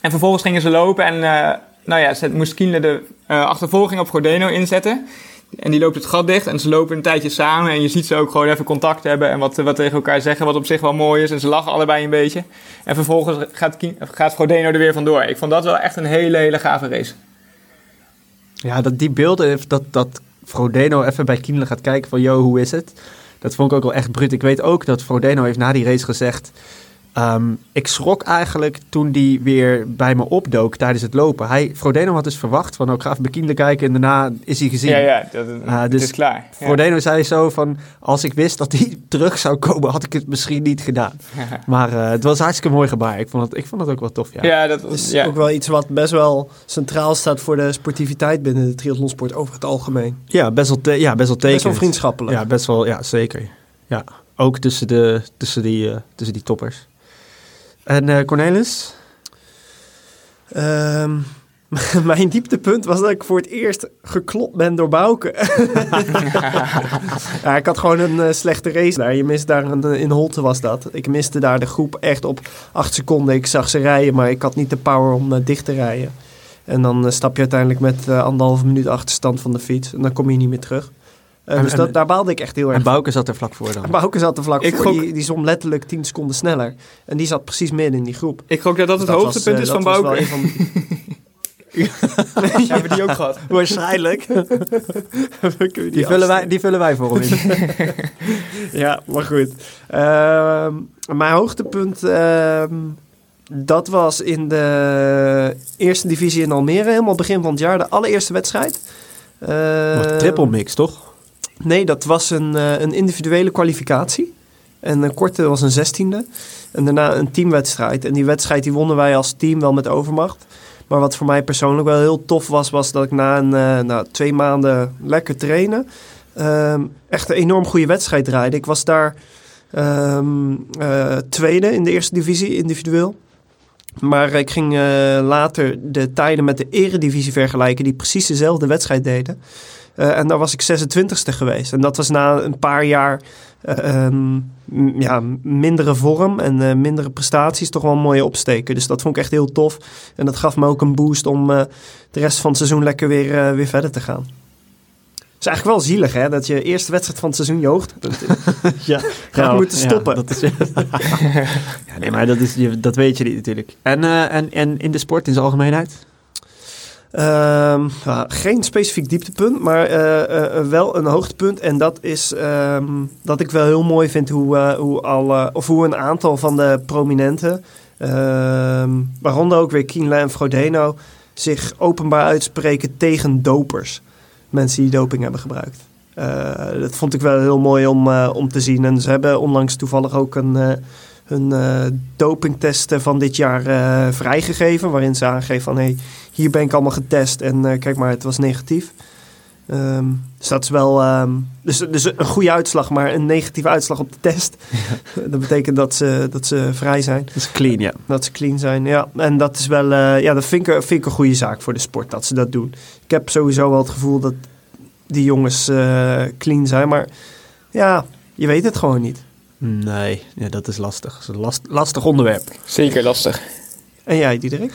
[0.00, 4.00] En vervolgens gingen ze lopen en eh, nou ja, ze moest Kienle de eh, achtervolging
[4.00, 5.08] op Frodeno inzetten.
[5.58, 7.70] En die loopt het gat dicht en ze lopen een tijdje samen.
[7.70, 10.46] En je ziet ze ook gewoon even contact hebben en wat, wat tegen elkaar zeggen,
[10.46, 11.30] wat op zich wel mooi is.
[11.30, 12.42] En ze lachen allebei een beetje.
[12.84, 15.22] En vervolgens gaat, Kien, gaat Frodeno er weer vandoor.
[15.22, 17.12] Ik vond dat wel echt een hele, hele gave race.
[18.62, 22.20] Ja, dat, die beelden, dat, dat Frodeno even bij Kienle gaat kijken van...
[22.20, 22.92] Yo, hoe is het?
[23.38, 24.32] Dat vond ik ook wel echt bruut.
[24.32, 26.50] Ik weet ook dat Frodeno heeft na die race gezegd...
[27.12, 31.48] ehm, ik schrok eigenlijk toen die weer bij me opdook tijdens het lopen.
[31.48, 34.68] Hij, Frodeno had dus verwacht van, oh, ik ga even kijken en daarna is hij
[34.68, 34.90] gezien.
[34.90, 36.46] Ja, ja, dat, het dus is klaar.
[36.58, 36.66] Ja.
[36.66, 40.26] Frodeno zei zo van, als ik wist dat hij terug zou komen, had ik het
[40.26, 41.12] misschien niet gedaan.
[41.66, 43.20] Maar eh, het was hartstikke mooi gebaar.
[43.20, 44.42] Ik vond het, ik vond het ook wel tof, ja.
[44.42, 45.24] Ja, dat Het is ja.
[45.24, 49.54] ook wel iets wat best wel centraal staat voor de sportiviteit binnen de triathlonsport over
[49.54, 50.16] het algemeen.
[50.24, 52.36] Ja, best wel, te- ja, best wel Best wel vriendschappelijk.
[52.36, 53.48] Ja, best wel, ja, zeker.
[53.86, 54.04] Ja,
[54.36, 56.86] ook tussen, de, tussen, die, eh, tussen die toppers.
[57.88, 58.94] En eh, Cornelis?
[60.52, 61.16] Ehm,
[62.04, 65.34] Mijn dieptepunt was dat ik voor het eerst geklopt ben door Bouke.
[67.44, 69.14] ja, ik had gewoon een eh, slechte race daar.
[69.14, 70.88] Je mist daar een, eh, in Holte was dat.
[70.92, 72.40] Ik miste daar de groep echt op
[72.72, 73.34] acht seconden.
[73.34, 76.12] Ik zag ze rijden, maar ik had niet de power om dicht te rijden.
[76.64, 79.94] En dan stap je uiteindelijk met anderhalve minuut achterstand van de fiets.
[79.94, 80.90] En dan kom je niet meer terug.
[81.48, 83.34] Eh, En- dus en- dat, daar baalde ik echt heel erg En Bouke zat er
[83.34, 83.84] vlak voor dan.
[83.90, 84.84] Bouke zat er vlak Ik voor.
[84.84, 86.74] gok- Die, die zwom letterlijk 10 seconden sneller.
[87.04, 88.42] En die zat precies midden in die groep.
[88.46, 90.20] Ik gok dat dat het Dus hoogtepunt is dat van was wel Bouke.
[90.20, 90.86] een van de-
[92.68, 93.38] Hebben die ook gehad?
[93.48, 94.26] Waarschijnlijk.
[95.72, 97.94] die, Die vullen, wij, die vullen wij voor hem in.
[98.72, 99.50] Ja, maar goed.
[99.86, 100.74] Ehm,
[101.16, 102.74] mijn hoogtepunt, ehm,
[103.52, 108.32] dat was in de eerste divisie in Almere, helemaal begin van het jaar, de allereerste
[108.32, 108.80] wedstrijd.
[109.38, 111.07] Ehm, Triple mix, toch?
[111.62, 114.34] Nee, dat was een, eh, een individuele kwalificatie.
[114.80, 116.26] En een korte was een zestiende.
[116.70, 118.04] En daarna een teamwedstrijd.
[118.04, 120.46] En die wedstrijd die wonnen wij als team wel met overmacht.
[120.88, 123.80] Maar wat voor mij persoonlijk wel heel tof was, was dat ik na een, eh,
[123.80, 125.88] na twee maanden lekker trainen...
[126.34, 128.56] ehm, echt een enorm goede wedstrijd draaide.
[128.56, 129.14] Ik was daar
[129.70, 133.16] ehm, eh, tweede in de eerste divisie, individueel.
[134.00, 134.80] Maar ik ging eh,
[135.22, 137.84] later de tijden met de eredivisie vergelijken...
[137.84, 139.40] die precies dezelfde wedstrijd deden.
[139.98, 141.72] Eh, en daar was ik 26e geweest.
[141.72, 143.20] En dat was na een paar jaar
[143.60, 144.40] eh, ehm,
[144.98, 148.74] ja, mindere vorm en eh, mindere prestaties toch wel een mooie opsteken.
[148.74, 149.78] Dus dat vond ik echt heel tof.
[150.16, 151.68] En dat gaf me ook een boost om de
[152.20, 154.26] rest van het seizoen lekker weer, weer verder te gaan.
[155.14, 158.18] Het is eigenlijk wel zielig hè, dat je eerste wedstrijd van het seizoen je hoogtepunt.
[158.84, 160.14] Ja, Gaat moeten stoppen.
[160.14, 160.40] dat is,
[161.90, 163.76] ja, nee, maar dat, is, dat weet je niet natuurlijk.
[163.82, 166.06] En, en, en in de sport in zijn algemeenheid?
[167.10, 171.60] Ja, geen specifiek dieptepunt, maar eh, eh, wel een hoogtepunt.
[171.60, 172.86] En dat is ehm,
[173.22, 176.56] dat ik wel heel mooi vind hoe, eh, hoe, alle, of hoe een aantal van
[176.56, 177.64] de prominenten,
[177.98, 178.90] ehm,
[179.20, 180.96] waaronder ook weer Kienle en Frodeno,
[181.34, 184.02] zich openbaar uitspreken tegen dopers.
[184.50, 185.86] Mensen die doping hebben gebruikt.
[186.14, 188.84] Eh, dat vond ik wel heel mooi om, eh, om te zien.
[188.84, 190.72] En ze hebben onlangs toevallig ook een, eh
[191.28, 191.84] hun eh,
[192.16, 194.90] dopingtest eh, van dit jaar eh, vrijgegeven.
[194.90, 195.96] Waarin ze aangeven van hey,
[196.38, 198.92] hier ben ik allemaal getest en eh, kijk maar, het was negatief.
[199.66, 200.04] Ehm,
[200.38, 201.30] dus dat is wel ehm,
[201.62, 204.56] dus, dus een goede uitslag, maar een negatieve uitslag op de test.
[205.30, 207.92] dat betekent dat ze, dat ze vrij zijn, Dat is clean, ja.
[208.06, 208.84] dat ze clean zijn.
[208.84, 211.62] Ja, en dat is wel, eh, ja, dat vind ik, vind ik een goede zaak
[211.62, 212.74] voor de sport dat ze dat doen.
[213.04, 214.34] Ik heb sowieso wel het gevoel dat
[215.06, 217.08] die jongens eh, clean zijn, maar
[217.70, 219.22] ja, je weet het gewoon niet.
[219.58, 221.12] Nee, ja, dat is lastig.
[221.12, 222.50] Dat is een last, lastig onderwerp.
[222.64, 223.42] Zeker lastig.
[224.04, 224.72] En jij, Diederik?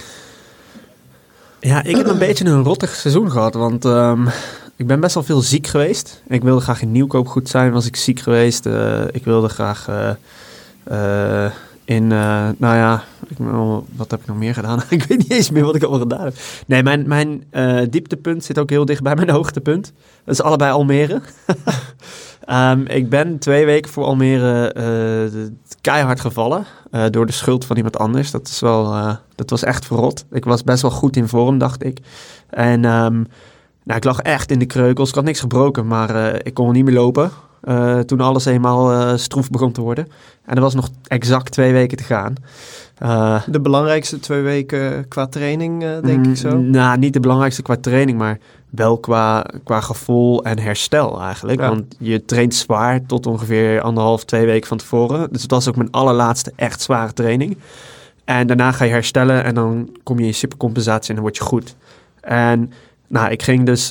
[1.63, 4.27] Ja, ik heb een beetje een rottig seizoen gehad, want ehm,
[4.75, 6.21] ik ben best wel veel ziek geweest.
[6.27, 8.65] Ik wilde graag in Nieuwkoop goed zijn, was ik ziek geweest.
[8.65, 10.09] Eh, ik wilde graag eh,
[11.45, 11.51] eh,
[11.85, 13.37] in, eh, nou ja, ik,
[13.95, 14.81] wat heb ik nog meer gedaan?
[14.89, 16.35] ik weet niet eens meer wat ik allemaal gedaan heb.
[16.67, 19.93] Nee, mijn, mijn eh, dieptepunt zit ook heel dicht bij mijn hoogtepunt.
[20.23, 21.21] Dat is allebei Almere.
[22.43, 25.41] Ehm, ik ben twee weken voor Almere eh,
[25.81, 26.65] keihard gevallen.
[27.09, 28.31] door de schuld van iemand anders.
[28.31, 30.25] Dat, is wel, dat was echt verrot.
[30.31, 31.99] Ik was best wel goed in vorm, dacht ik.
[32.49, 33.23] En ehm,
[33.83, 35.09] nou, ik lag echt in de kreukels.
[35.09, 37.31] Ik had niks gebroken, maar ik kon niet meer lopen.
[37.63, 40.07] Eh, toen alles eenmaal eh, stroef begon te worden.
[40.45, 42.35] En er was nog exact twee weken te gaan.
[42.97, 46.57] Eh, De belangrijkste twee weken qua training, denk ik zo.
[46.57, 48.39] Mm, Nou, niet de belangrijkste qua training, maar
[48.69, 51.59] wel qua, qua gevoel en herstel eigenlijk.
[51.59, 51.69] Ja.
[51.69, 55.27] Want je traint zwaar tot ongeveer anderhalf, twee weken van tevoren.
[55.31, 57.57] Dus het was ook mijn allerlaatste echt zware training.
[58.25, 61.43] En daarna ga je herstellen en dan kom je in supercompensatie en dan word je
[61.43, 61.75] goed.
[62.21, 62.71] En
[63.07, 63.89] nou, ik ging dus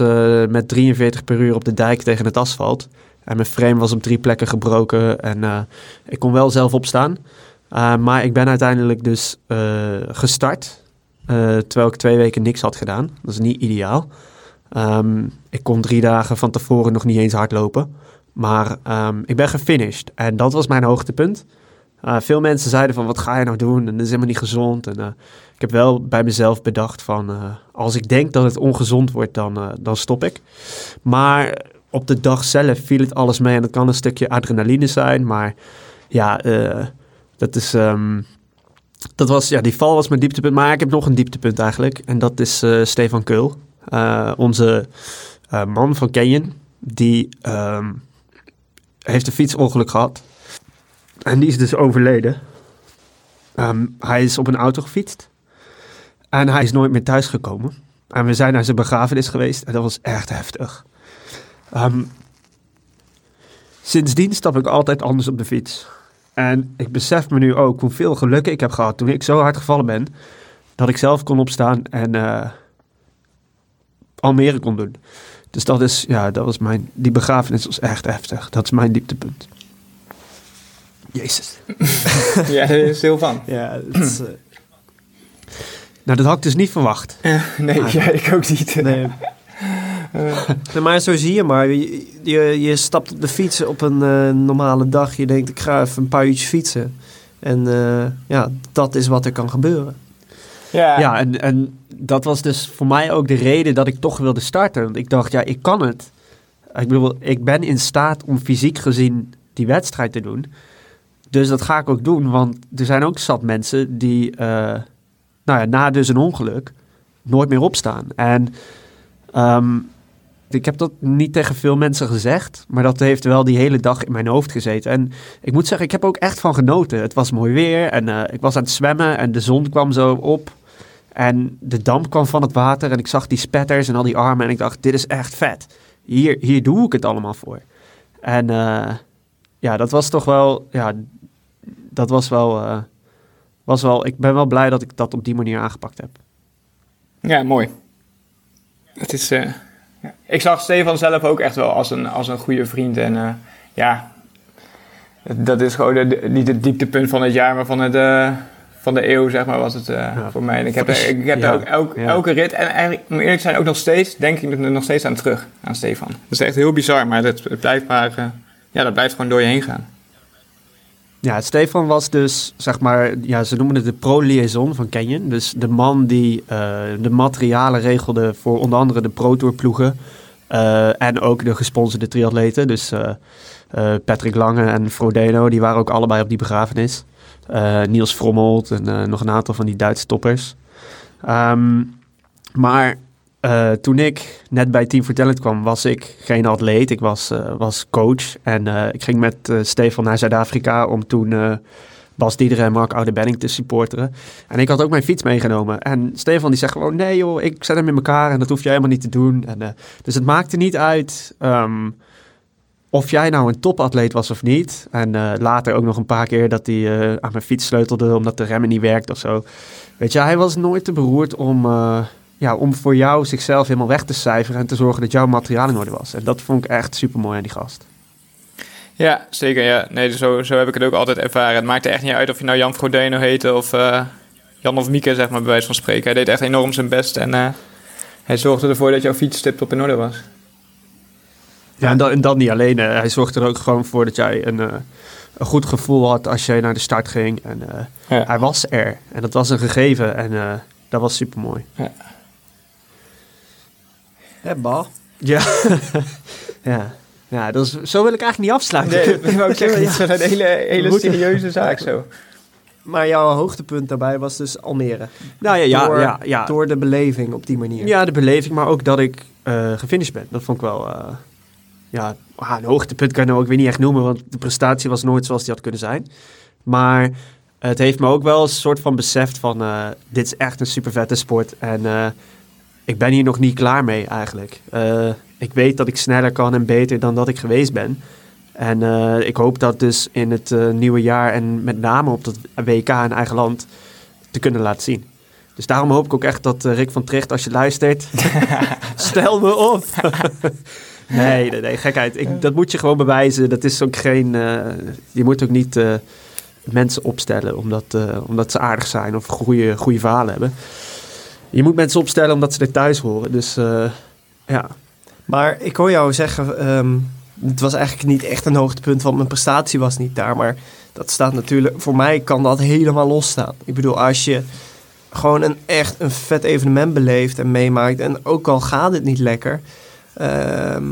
[0.49, 2.89] met 43 per uur op de dijk tegen het asfalt.
[3.25, 5.61] En mijn frame was op drie plekken gebroken en eh,
[6.09, 7.17] ik kon wel zelf opstaan.
[7.71, 9.59] Uh, maar ik ben uiteindelijk dus uh,
[10.09, 10.81] gestart.
[11.67, 13.11] Terwijl ik twee weken niks had gedaan.
[13.23, 14.09] Dat is niet ideaal.
[14.77, 17.95] Um, ik kon drie dagen van tevoren nog niet eens hardlopen.
[18.33, 20.11] Maar um, ik ben gefinished.
[20.15, 21.45] En dat was mijn hoogtepunt.
[22.03, 23.79] Veel mensen zeiden van, wat ga je nou doen?
[23.79, 24.87] En dat is helemaal niet gezond.
[24.87, 25.17] En
[25.55, 27.31] ik heb wel bij mezelf bedacht van...
[27.73, 30.41] als ik denk dat het ongezond wordt, dan, dan stop ik.
[31.03, 31.55] Maar
[31.93, 33.57] op de dag zelf viel het alles mee.
[33.57, 35.27] En dat kan een stukje adrenaline zijn.
[35.27, 35.55] Maar
[36.09, 36.87] ja, uh,
[37.37, 37.73] dat is...
[37.73, 38.27] Um,
[39.15, 40.55] dat was, ja, die val was mijn dieptepunt.
[40.55, 41.99] Maar ik heb nog een dieptepunt eigenlijk.
[41.99, 43.57] En dat is uh, Stefan Keul.
[43.89, 44.89] Uh, onze
[45.67, 46.53] man van Canyon.
[46.79, 48.03] Die um,
[49.03, 50.23] heeft een fietsongeluk gehad.
[51.23, 52.41] En die is dus overleden.
[53.57, 55.29] Um, hij is op een auto gefietst.
[56.29, 57.75] En hij is nooit meer thuisgekomen.
[58.09, 59.63] En we zijn naar zijn begrafenis geweest.
[59.63, 60.85] En dat was echt heftig.
[61.77, 62.11] Um,
[63.83, 65.87] sindsdien stap ik altijd anders op de fiets.
[66.35, 69.57] En ik besef me nu ook hoeveel geluk ik heb gehad toen ik zo hard
[69.57, 70.07] gevallen ben.
[70.75, 72.51] Dat ik zelf kon opstaan en uh,
[74.21, 74.95] Almere kon doen.
[75.51, 78.51] Dus dat is, ja, dat was mijn, die begrafenis was echt heftig.
[78.51, 79.49] Dat is mijn dieptepunt.
[81.13, 81.59] Jezus.
[82.49, 83.43] ja, daar is heel van.
[83.47, 84.27] Ja, is, eh,
[86.03, 87.17] Nou, dat had ik dus niet verwacht.
[87.59, 88.75] nee, ja, ik ook niet.
[88.75, 89.09] nee.
[90.73, 91.69] Nee, maar zo zie je maar.
[91.69, 95.17] Je, je, je stapt op de fiets op een eh, normale dag.
[95.17, 96.97] Je denkt, ik ga even een paar uurtjes fietsen.
[97.39, 99.97] En eh, ja, dat is wat er kan gebeuren.
[100.71, 104.19] Ja, Ja, en, en dat was dus voor mij ook de reden dat ik toch
[104.19, 104.83] wilde starten.
[104.83, 106.11] Want ik dacht, ja, ik kan het.
[106.75, 110.47] Ik bedoel, ik ben in staat om fysiek gezien die wedstrijd te doen.
[111.31, 114.47] Dus dat ga ik ook doen, want er zijn ook zat mensen die, eh,
[115.45, 116.73] nou ja, na dus een ongeluk,
[117.23, 118.07] nooit meer opstaan.
[118.17, 118.55] En
[119.33, 119.79] ehm,
[120.55, 124.05] ik heb dat niet tegen veel mensen gezegd, maar dat heeft wel die hele dag
[124.05, 124.91] in mijn hoofd gezeten.
[124.91, 127.01] En ik moet zeggen, ik heb ook echt van genoten.
[127.01, 129.93] Het was mooi weer en eh, ik was aan het zwemmen en de zon kwam
[129.93, 130.53] zo op.
[131.13, 134.17] En de damp kwam van het water en ik zag die spetters en al die
[134.17, 135.67] armen en ik dacht, dit is echt vet.
[136.05, 137.61] Hier, hier doe ik het allemaal voor.
[138.21, 138.95] En eh,
[139.59, 140.93] ja, dat was toch wel, ja,
[141.89, 142.79] dat was wel, eh,
[143.65, 146.11] was wel, ik ben wel blij dat ik dat op die manier aangepakt heb.
[147.21, 147.69] Ja, mooi.
[148.93, 149.31] Het is,
[150.03, 150.13] ja.
[150.27, 152.97] Ik zag Stefan zelf ook echt wel als een, als een goede vriend.
[152.97, 153.29] En eh,
[153.75, 154.11] ja,
[155.23, 158.31] dat is gewoon de, niet het dieptepunt van het jaar, maar van, het, eh,
[158.81, 160.59] van de eeuw, zeg maar, was het eh, voor mij.
[160.59, 163.43] En ik heb, ik heb Ja, ook elk, elke rit, en eigenlijk, om eerlijk te
[163.43, 166.09] zijn, ook nog steeds, denk ik er nog steeds aan terug, aan Stefan.
[166.09, 168.33] Dat is echt heel bizar, maar het, het blijft maar,
[168.71, 169.87] ja, dat blijft gewoon door je heen gaan.
[171.25, 175.29] Ja, Stefan was dus, zeg maar, ja, ze noemen het de pro-liaison van Canyon.
[175.29, 179.99] Dus de man die eh, de materialen regelde voor onder andere de Pro Tour ploegen.
[180.47, 182.67] eh, en ook de gesponsorde triatleten.
[182.67, 187.05] Dus eh, Patrick Lange en Frodeno, die waren ook allebei op die begrafenis.
[187.89, 190.55] Niels Frommelt en nog een aantal van die Duitse toppers.
[191.25, 191.83] Ehm,
[192.53, 192.99] maar
[193.43, 196.91] eh, toen ik net bij Team for kwam, was ik geen atleet.
[196.91, 198.37] Ik was, eh, was coach.
[198.43, 201.59] En eh, ik ging met Stefan naar Zuid-Afrika om toen
[202.15, 204.15] Bas Diederen en Mark Oudebenning te supporteren.
[204.49, 205.81] En ik had ook mijn fiets meegenomen.
[205.81, 208.63] En Stefan die zegt gewoon, nee joh, ik zet hem in elkaar en dat hoef
[208.63, 209.45] jij helemaal niet te doen.
[209.45, 211.91] En, dus het maakte niet uit ehm,
[212.91, 214.89] of jij nou een topatleet was of niet.
[214.91, 218.45] En later ook nog een paar keer dat hij aan mijn fiets sleutelde omdat de
[218.45, 219.45] remmen niet werkt of zo.
[219.97, 221.67] Weet je, hij was nooit te beroerd om,
[222.43, 225.69] ja, om voor jou zichzelf helemaal weg te cijferen en te zorgen dat jouw materiaal
[225.69, 226.15] in orde was.
[226.15, 227.87] En dat vond ik echt super mooi aan die gast.
[228.93, 229.63] Ja, zeker.
[229.63, 229.87] Ja.
[229.91, 231.55] Nee, zo, zo heb ik het ook altijd ervaren.
[231.55, 234.01] Het maakte echt niet uit of je nou Jan Frodeno heette of eh,
[234.61, 236.05] Jan of Mieke, zeg maar, bij wijze van spreken.
[236.05, 237.49] Hij deed echt enorm zijn best en eh,
[238.25, 240.17] hij zorgde ervoor dat jouw fiets tip-top in orde was.
[241.77, 242.79] Ja, en, dan, en dan niet alleen.
[242.79, 244.67] hij zorgde er ook gewoon voor dat jij een, eh,
[245.37, 247.41] een goed gevoel had als jij naar de start ging.
[247.45, 247.85] En eh,
[248.19, 248.25] Ja.
[248.27, 248.97] hij was er.
[249.13, 250.17] En dat was een gegeven.
[250.17, 250.53] En eh,
[250.89, 251.65] dat was super mooi.
[251.75, 251.87] Hè,
[254.57, 254.87] Bal?
[255.19, 255.41] Ja.
[256.63, 256.95] ja.
[257.29, 259.21] Ja, dat is, zo wil ik eigenlijk niet afsluiten.
[259.23, 259.81] Nee, dat ik zeggen.
[260.09, 262.07] Het is een hele, hele serieuze zaak zo.
[262.83, 265.09] Maar jouw hoogtepunt daarbij was dus Almere.
[265.39, 266.45] Nou ja, ja, door, ja, ja.
[266.45, 267.87] door de beleving op die manier.
[267.87, 270.27] Ja, de beleving, maar ook dat ik eh gefinished ben.
[270.29, 270.89] Dat vond ik wel...
[270.89, 271.15] eh,
[271.91, 274.03] ja, ah, een hoogtepunt kan je nou ook weer niet echt noemen...
[274.03, 276.07] want de prestatie was nooit zoals die had kunnen zijn.
[276.63, 277.11] Maar
[277.59, 279.63] het heeft me ook wel een soort van beseft van...
[279.63, 281.55] eh, dit is echt een super vette sport.
[281.59, 281.87] En
[282.85, 284.61] ik ben hier nog niet klaar mee eigenlijk.
[284.71, 285.09] Eh,
[285.39, 288.01] ik weet dat ik sneller kan en beter dan dat ik geweest ben.
[288.53, 291.33] En eh, ik hoop dat dus in het eh, nieuwe jaar...
[291.33, 293.67] en met name op dat WK in eigen land...
[294.31, 295.05] te kunnen laten zien.
[295.55, 298.09] Dus daarom hoop ik ook echt dat Rick van Tricht, als je luistert,
[298.97, 299.85] stel me op.
[301.09, 302.17] nee, nee, nee, gekheid.
[302.17, 303.49] Ik, dat moet je gewoon bewijzen.
[303.49, 304.33] Dat is ook geen.
[305.11, 305.81] je moet ook niet
[306.65, 310.55] mensen opstellen omdat, omdat ze aardig zijn of goede, goede verhalen hebben.
[311.53, 313.33] Je moet mensen opstellen omdat ze er thuis horen.
[313.33, 313.91] Dus eh,
[314.47, 314.67] ja.
[315.25, 316.99] Maar ik hoor jou zeggen, ehm,
[317.47, 320.37] het was eigenlijk niet echt een hoogtepunt, want mijn prestatie was niet daar.
[320.37, 320.57] Maar
[320.93, 323.55] dat staat natuurlijk, voor mij kan dat helemaal losstaan.
[323.65, 324.43] Ik bedoel, als je
[325.11, 329.19] gewoon een echt een vet evenement beleeft en meemaakt, en ook al gaat het niet
[329.19, 329.61] lekker,
[330.15, 330.85] ehm,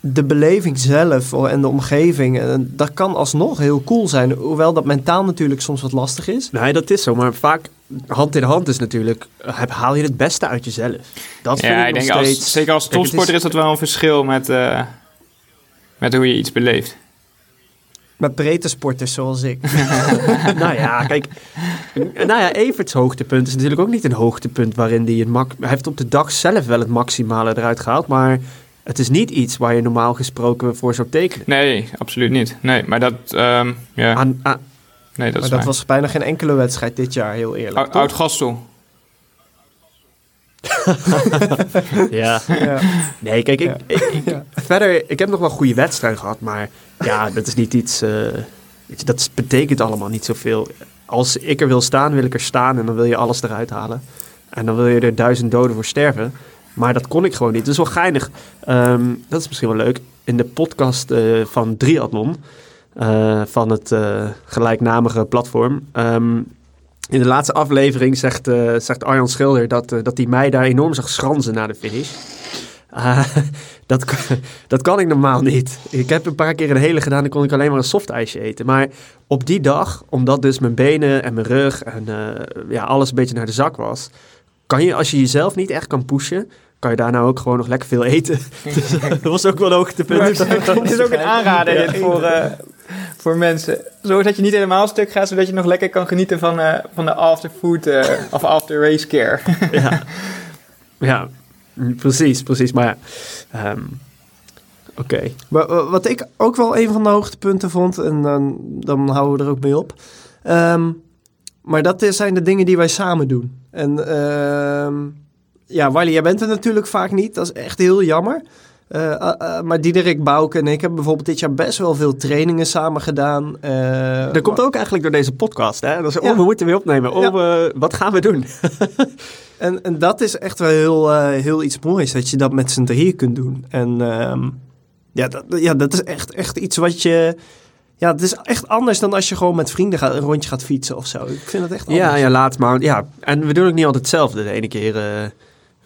[0.00, 4.32] de beleving zelf en de omgeving, eh, dat kan alsnog heel cool zijn.
[4.32, 6.50] Hoewel dat mentaal natuurlijk soms wat lastig is.
[6.50, 7.14] Nee, dat is zo.
[7.14, 7.68] Maar vaak
[8.06, 9.26] hand in hand is natuurlijk.
[9.68, 10.96] haal je het beste uit jezelf.
[11.42, 12.52] Dat vind Ja, ik denk als, steeds.
[12.52, 14.80] zeker als topsporter is dat wel een verschil met, eh,
[15.98, 16.96] met hoe je iets beleeft.
[18.16, 19.58] Met breedte sporters zoals ik.
[20.58, 21.26] nou ja, kijk.
[22.14, 25.52] Nou ja, Everts hoogtepunt is natuurlijk ook niet een hoogtepunt waarin hij het mak.
[25.60, 28.38] Hij heeft op de dag zelf wel het maximale eruit gehaald, maar
[28.82, 31.44] het is niet iets waar je normaal gesproken voor zou tekenen.
[31.48, 32.56] Nee, absoluut niet.
[32.60, 33.76] Nee, maar dat, Aan,
[34.42, 34.60] aan-
[35.18, 35.66] nee, dat Maar is dat waar.
[35.66, 37.76] Was bijna geen enkele wedstrijd dit jaar, heel eerlijk.
[37.76, 37.94] Oud-?
[37.94, 38.66] Oud-Gastel.
[42.10, 42.40] ja.
[42.48, 42.80] Ja.
[43.18, 43.76] Nee, kijk, ik, Ja.
[43.86, 44.44] ik, ik- Ja.
[44.54, 48.10] verder, ik heb nog wel goede wedstrijden gehad, maar ja, dat is niet iets, eh,
[48.86, 50.68] weet je, dat betekent allemaal niet zoveel.
[51.04, 53.70] Als ik er wil staan, wil ik er staan en dan wil je alles eruit
[53.70, 54.02] halen.
[54.48, 56.32] En dan wil je er duizend doden voor sterven.
[56.74, 57.60] Maar dat kon ik gewoon niet.
[57.64, 58.30] Dat is wel geinig.
[58.60, 60.00] Ehm, dat is misschien wel leuk.
[60.24, 62.36] In de podcast eh, van Triathlon,
[62.98, 65.88] eh, van het eh, gelijknamige platform.
[65.92, 66.36] ehm,
[67.10, 70.94] in de laatste aflevering zegt, eh, zegt Arjan Schilder dat, dat hij mij daar enorm
[70.94, 72.08] zag schranzen na de finish.
[72.90, 73.24] Ah,
[73.86, 74.36] dat, kan-
[74.66, 75.78] dat kan ik normaal niet.
[75.90, 78.40] Ik heb een paar keer een hele gedaan en kon ik alleen maar een softijsje
[78.40, 78.66] eten.
[78.66, 78.88] Maar
[79.26, 83.14] op die dag, omdat dus mijn benen en mijn rug en eh, ja, alles een
[83.14, 84.10] beetje naar de zak was...
[84.66, 86.50] kan je, als je jezelf niet echt kan pushen...
[86.78, 88.38] kan je daar nou ook gewoon nog lekker veel eten.
[88.74, 90.38] Dus, dat was ook wel een hoogtepunt.
[90.38, 92.52] Het is ook een aanrader dit voor, eh,
[93.16, 93.78] voor mensen.
[94.02, 96.78] Zorg dat je niet helemaal stuk gaat, zodat je nog lekker kan genieten van, eh,
[96.94, 99.40] van de afterfood eh, of after race care.
[99.72, 100.02] ja.
[100.98, 101.28] ja,
[101.96, 102.72] precies, precies.
[102.72, 102.96] Maar ja,
[103.50, 103.80] ehm,
[104.96, 105.30] oké.
[105.48, 109.44] Maar, wat ik ook wel een van de hoogtepunten vond, en dan, dan houden we
[109.44, 109.92] er ook mee op.
[110.42, 110.90] Ehm,
[111.62, 113.66] maar dat zijn de dingen die wij samen doen.
[113.70, 114.94] En ehm,
[115.66, 117.34] ja, Wally, jij bent er natuurlijk vaak niet.
[117.34, 118.42] Dat is echt heel jammer.
[118.88, 122.16] Eh, eh, eh, maar Diederik Bouke en ik hebben bijvoorbeeld dit jaar best wel veel
[122.16, 123.56] trainingen samen gedaan.
[124.32, 125.80] Dat komt ook eigenlijk door deze podcast.
[125.80, 126.02] Hè?
[126.02, 126.30] Dat is, Ja.
[126.30, 127.12] oh, we moeten weer opnemen.
[127.12, 127.70] Oh, Ja.
[127.74, 128.44] wat gaan we doen?
[129.58, 132.84] En, en dat is echt wel heel, heel iets moois, dat je dat met z'n
[132.84, 133.64] drieën kunt doen.
[133.68, 134.48] En ehm,
[135.12, 137.36] ja, dat, ja, dat is echt, echt iets wat je...
[137.96, 140.62] Ja, het is echt anders dan als je gewoon met vrienden gaat, een rondje gaat
[140.62, 141.24] fietsen of zo.
[141.24, 142.06] Ik vind het echt anders.
[142.06, 142.80] Ja, ja, laat maar.
[142.80, 144.42] Ja, en we doen ook niet altijd hetzelfde.
[144.42, 145.32] De ene keer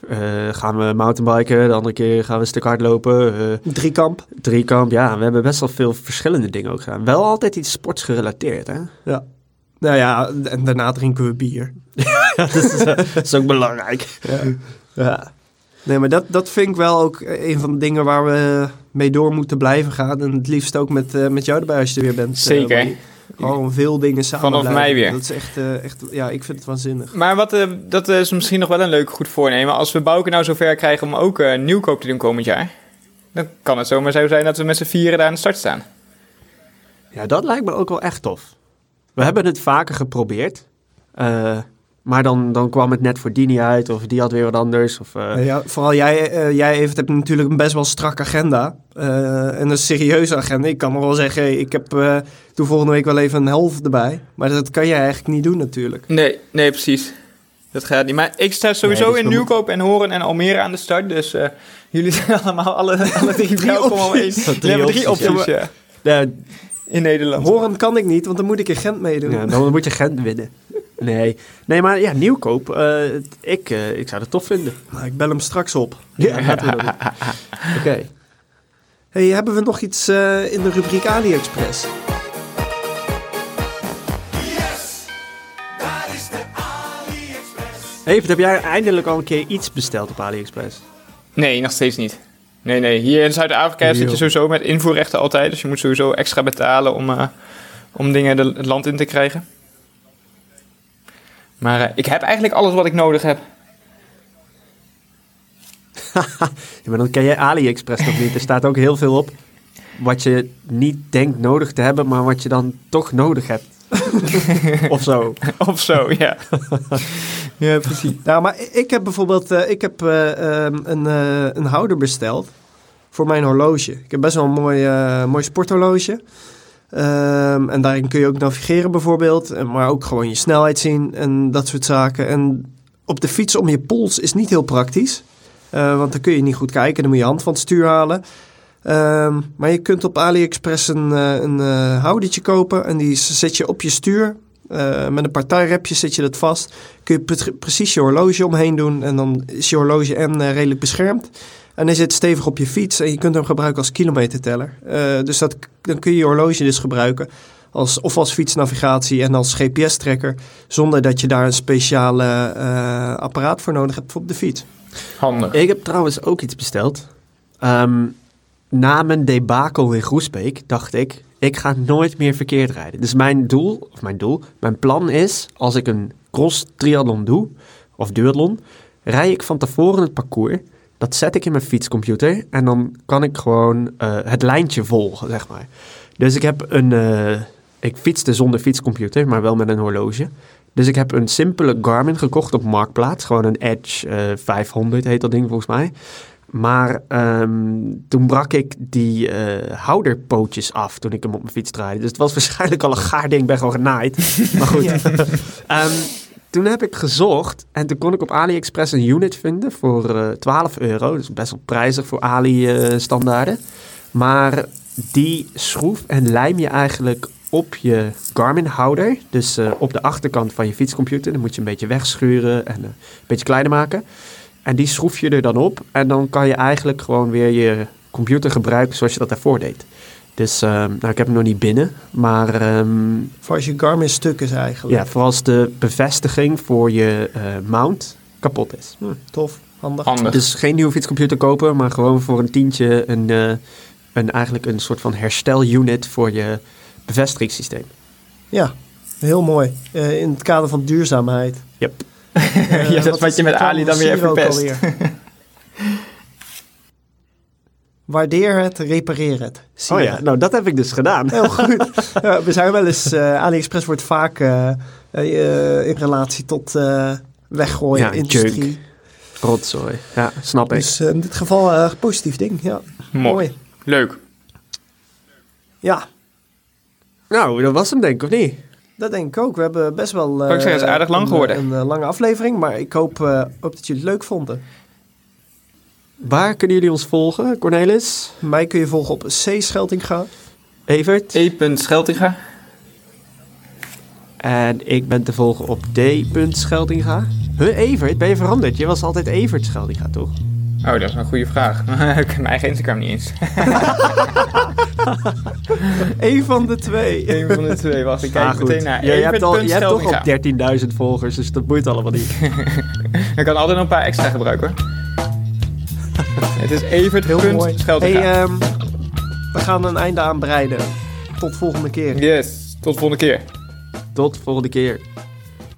[0.09, 0.19] eh,
[0.51, 3.35] gaan we mountainbiken, de andere keer gaan we een stuk hardlopen.
[3.35, 4.27] eh Driekamp.
[4.41, 7.05] driekamp, ja, we hebben best wel veel verschillende dingen ook gedaan.
[7.05, 8.79] Wel altijd iets sportsgerelateerd, hè?
[9.05, 9.25] Ja.
[9.79, 11.73] Nou ja, en daarna drinken we bier.
[12.37, 14.19] dat, is, eh, dat is ook belangrijk.
[14.95, 15.33] Ja.
[15.83, 19.11] Nee, maar dat, dat vind ik wel ook een van de dingen waar we mee
[19.11, 20.21] door moeten blijven gaan.
[20.21, 22.39] En het liefst ook met, met jou erbij als je er weer bent.
[22.39, 22.87] Zeker.
[23.37, 24.83] Gewoon veel dingen samen Vanaf blijven.
[24.83, 25.11] mei weer.
[25.11, 27.14] Dat is echt, eh, echt, ja, ik vind het waanzinnig.
[27.14, 29.75] Maar wat, eh, dat is misschien nog wel een leuk goed voornemen.
[29.75, 32.70] Als we Bouke nou zover krijgen om ook eh, nieuwkoop te doen komend jaar...
[33.33, 35.57] dan kan het zomaar zo zijn dat we met z'n vieren daar aan de start
[35.57, 35.83] staan.
[37.11, 38.55] Ja, dat lijkt me ook wel echt tof.
[39.14, 40.66] We hebben het vaker geprobeerd.
[42.03, 44.57] Maar dan, dan kwam het net voor die niet uit, of die had weer wat
[44.57, 44.99] anders.
[45.01, 48.21] Of, eh, Uh, ja, vooral jij, eh, jij Evert, hebt natuurlijk een best wel strak
[48.21, 48.77] agenda.
[48.93, 50.69] eh, en een serieuze agenda.
[50.69, 52.17] Ik kan nog wel zeggen, hey, ik heb eh
[52.55, 54.21] doe volgende week wel even een helft erbij.
[54.35, 56.05] Maar dat kan jij eigenlijk niet doen natuurlijk.
[56.09, 57.13] Nee, nee, precies.
[57.71, 58.15] Dat gaat niet.
[58.15, 61.09] Maar ik sta sowieso Nee, in Nieuwkoop en Horen en Almere aan de start.
[61.09, 61.49] Dus eh,
[61.91, 64.13] jullie zijn allemaal alle, alle drie welkom om.
[64.13, 64.19] We
[64.61, 65.69] hebben drie opties, opties ja.
[66.03, 66.25] ja,
[66.87, 67.49] in Nederland.
[67.49, 69.31] Horen kan ik niet, want dan moet ik in Gent meedoen.
[69.31, 70.51] ja, dan moet je Gent winnen.
[71.05, 72.71] Nee, nee maar ja, nieuwkoop.
[72.71, 74.73] eh, ik, eh, ik zou het tof vinden.
[74.91, 75.97] Nou, ik bel hem straks op.
[76.17, 76.81] Ja, doen.
[77.79, 78.07] Oké.
[79.11, 81.87] Hey, hebben we nog iets eh, in de rubriek AliExpress?
[88.05, 90.81] Even, heb jij eindelijk al een keer iets besteld op AliExpress?
[91.35, 92.19] Nee, nog steeds niet.
[92.63, 92.99] Nee, nee.
[92.99, 95.51] Hier in Zuid-Afrika zit je sowieso met invoerrechten altijd.
[95.51, 97.27] Dus je moet sowieso extra betalen om, eh,
[97.93, 99.47] om dingen de, het land in te krijgen.
[101.63, 103.39] Maar eh, ik heb eigenlijk alles wat ik nodig heb.
[106.83, 108.35] Ja, maar dan ken jij AliExpress nog niet.
[108.35, 109.31] Er staat ook heel veel op
[109.99, 113.65] wat je niet denkt nodig te hebben, maar wat je dan toch nodig hebt.
[114.89, 115.35] of zo.
[115.59, 116.37] of zo, ja.
[117.57, 118.13] ja, precies.
[118.25, 121.05] Nou, maar ik heb bijvoorbeeld eh, ik heb, eh, ehm, een,
[121.57, 122.49] een houder besteld
[123.11, 123.93] voor mijn horloge.
[123.93, 124.89] Ik heb best wel een mooi,
[125.27, 126.21] mooi sporthorloge.
[126.93, 131.51] Ehm, en daarin kun je ook navigeren bijvoorbeeld, maar ook gewoon je snelheid zien en
[131.51, 132.28] dat soort zaken.
[132.28, 132.72] En
[133.05, 135.22] op de fiets om je pols is niet heel praktisch,
[135.70, 137.03] eh, want dan kun je niet goed kijken.
[137.03, 138.24] Dan moet je hand van het stuur halen.
[138.82, 143.57] Ehm, maar je kunt op AliExpress een, eh, een eh, houdertje kopen en die zet
[143.57, 144.36] je op je stuur.
[145.11, 146.74] Met een paar tie-rapjes zet je dat vast.
[147.03, 150.80] Kun je pre- precies je horloge omheen doen en dan is je horloge en redelijk
[150.80, 151.30] beschermd.
[151.75, 154.75] En hij zit stevig op je fiets en je kunt hem gebruiken als kilometerteller.
[154.87, 157.29] Eh, dus dat, dan kun je je horloge dus gebruiken
[157.70, 160.35] als, of als fietsnavigatie en als GPS-trekker.
[160.66, 164.64] Zonder dat je daar een speciale eh, apparaat voor nodig hebt op de fiets.
[165.18, 165.53] Handig.
[165.53, 167.07] Ik heb trouwens ook iets besteld.
[167.59, 168.05] Ehm,
[168.68, 173.01] na mijn debakel in Groesbeek dacht ik, ik ga nooit meer verkeerd rijden.
[173.01, 177.49] Dus mijn doel, of mijn doel, mijn plan is, als ik een cross triathlon doe,
[177.97, 178.61] of duathlon,
[179.03, 180.59] rij ik van tevoren het parcours.
[181.03, 185.29] Dat zet ik in mijn fietscomputer en dan kan ik gewoon eh, het lijntje volgen,
[185.29, 185.67] zeg maar.
[186.17, 187.41] Dus ik heb een, eh,
[187.81, 190.29] ik fietste zonder fietscomputer, maar wel met een horloge.
[190.73, 193.25] Dus ik heb een simpele Garmin gekocht op Marktplaats.
[193.25, 195.93] Gewoon een Edge eh, 500 heet dat ding volgens mij.
[196.51, 197.51] Maar ehm,
[198.09, 202.01] toen brak ik die eh, houderpootjes af toen ik hem op mijn fiets draaide.
[202.01, 204.39] Dus het was waarschijnlijk al een gaar ding, ben gewoon genaaid.
[204.59, 204.85] Maar goed.
[205.67, 205.93] Ehm,
[206.53, 210.31] toen heb ik gezocht en toen kon ik op AliExpress een unit vinden voor eh
[210.31, 211.17] 12 euro.
[211.17, 213.59] Dus best wel prijzig voor Ali-standaarden.
[214.11, 214.65] maar
[215.13, 219.19] die schroef en lijm je eigenlijk op je Garmin-houder.
[219.31, 221.33] Dus eh, op de achterkant van je fietscomputer.
[221.33, 224.05] Dan moet je een beetje wegschuren en eh, een beetje kleiner maken.
[224.63, 225.81] En die schroef je er dan op.
[225.93, 229.85] En dan kan je eigenlijk gewoon weer je computer gebruiken zoals je dat daarvoor deed.
[230.43, 231.93] Dus ehm, nou, ik heb hem nog niet binnen.
[232.11, 232.88] Maar ehm,
[233.40, 234.97] Voor als je Garmin stuk is eigenlijk.
[234.97, 238.97] ja, vooral als de bevestiging voor je eh, mount kapot is.
[238.99, 240.05] Hm, tof, handig.
[240.05, 240.32] Handig.
[240.32, 243.53] Dus geen nieuwe fietscomputer kopen, maar gewoon voor een tientje een, eh,
[244.12, 246.59] een, eigenlijk een soort van herstelunit voor je
[247.05, 247.84] bevestigingssysteem.
[248.49, 248.72] Ja,
[249.18, 249.72] heel mooi.
[249.93, 251.57] Eh, in het kader van duurzaamheid.
[251.78, 251.93] Yep.
[252.32, 254.64] Eh, Ja, dat wat je met Ali dan weer van verpest.
[258.13, 259.63] Waardeer het, repareer het.
[259.75, 260.09] Zie Oh je.
[260.09, 261.31] ja, nou dat heb ik dus gedaan.
[261.31, 261.91] Heel goed.
[262.23, 264.69] Ja, we zijn wel eens, eh, AliExpress wordt vaak eh,
[265.11, 267.13] eh, in relatie tot eh
[267.49, 268.55] weggooien, Ja, industrie.
[268.65, 268.79] junk.
[269.41, 269.95] Rotzooi.
[270.15, 270.79] Ja, snap ik.
[270.79, 272.59] Dus in dit geval een positief ding.
[272.63, 272.81] Ja,
[273.13, 273.25] Mooi.
[273.33, 273.57] mooi.
[273.85, 274.19] Leuk.
[275.79, 276.07] Ja,
[277.29, 278.55] Nou, dat was hem denk ik, of niet?
[278.97, 279.57] dat denk ik ook.
[279.57, 280.43] We hebben best wel...
[280.45, 281.57] Ik zeggen, het is aardig lang een, geworden.
[281.57, 284.63] Een, lange aflevering, maar ik hoop, eh, hoop dat jullie het leuk vonden.
[286.29, 288.33] Waar kunnen jullie ons volgen, Cornelis?
[288.39, 289.55] Mij kun je volgen op C.
[289.59, 290.25] Scheltinga.
[290.85, 291.35] Evert?
[291.35, 291.51] E.
[291.75, 292.37] Scheltinga.
[294.37, 296.01] En ik ben te volgen op D.
[296.49, 297.27] Scheldinga.
[297.59, 298.18] Huh, Evert?
[298.18, 298.77] Ben je veranderd?
[298.77, 300.31] Je was altijd Evert Scheldinga, toch?
[300.79, 301.81] Oh, dat is een goede vraag.
[302.18, 303.33] ik heb mijn eigen Instagram niet eens.
[306.18, 307.37] Eén van de twee.
[307.41, 308.05] Eén van de twee.
[308.05, 308.68] Wacht, ik kijk Ah, goed.
[308.68, 309.05] meteen naar.
[309.07, 310.68] Ja, je, hebt al, je hebt toch Evert.Scheldinga.
[310.70, 312.37] al 13.000 volgers, dus dat boeit allemaal niet.
[313.37, 315.02] Ik kan altijd nog een paar extra gebruiken hoor.
[316.63, 317.11] Het is Heel
[317.53, 317.71] mooi.
[317.71, 318.21] Evert.Scheldinga.
[318.21, 318.59] Hey, ehm,
[319.53, 320.79] we gaan een einde aan breiden.
[321.39, 322.19] Tot volgende keer.
[322.19, 323.41] Yes, tot de volgende keer.
[324.13, 325.01] Tot volgende keer.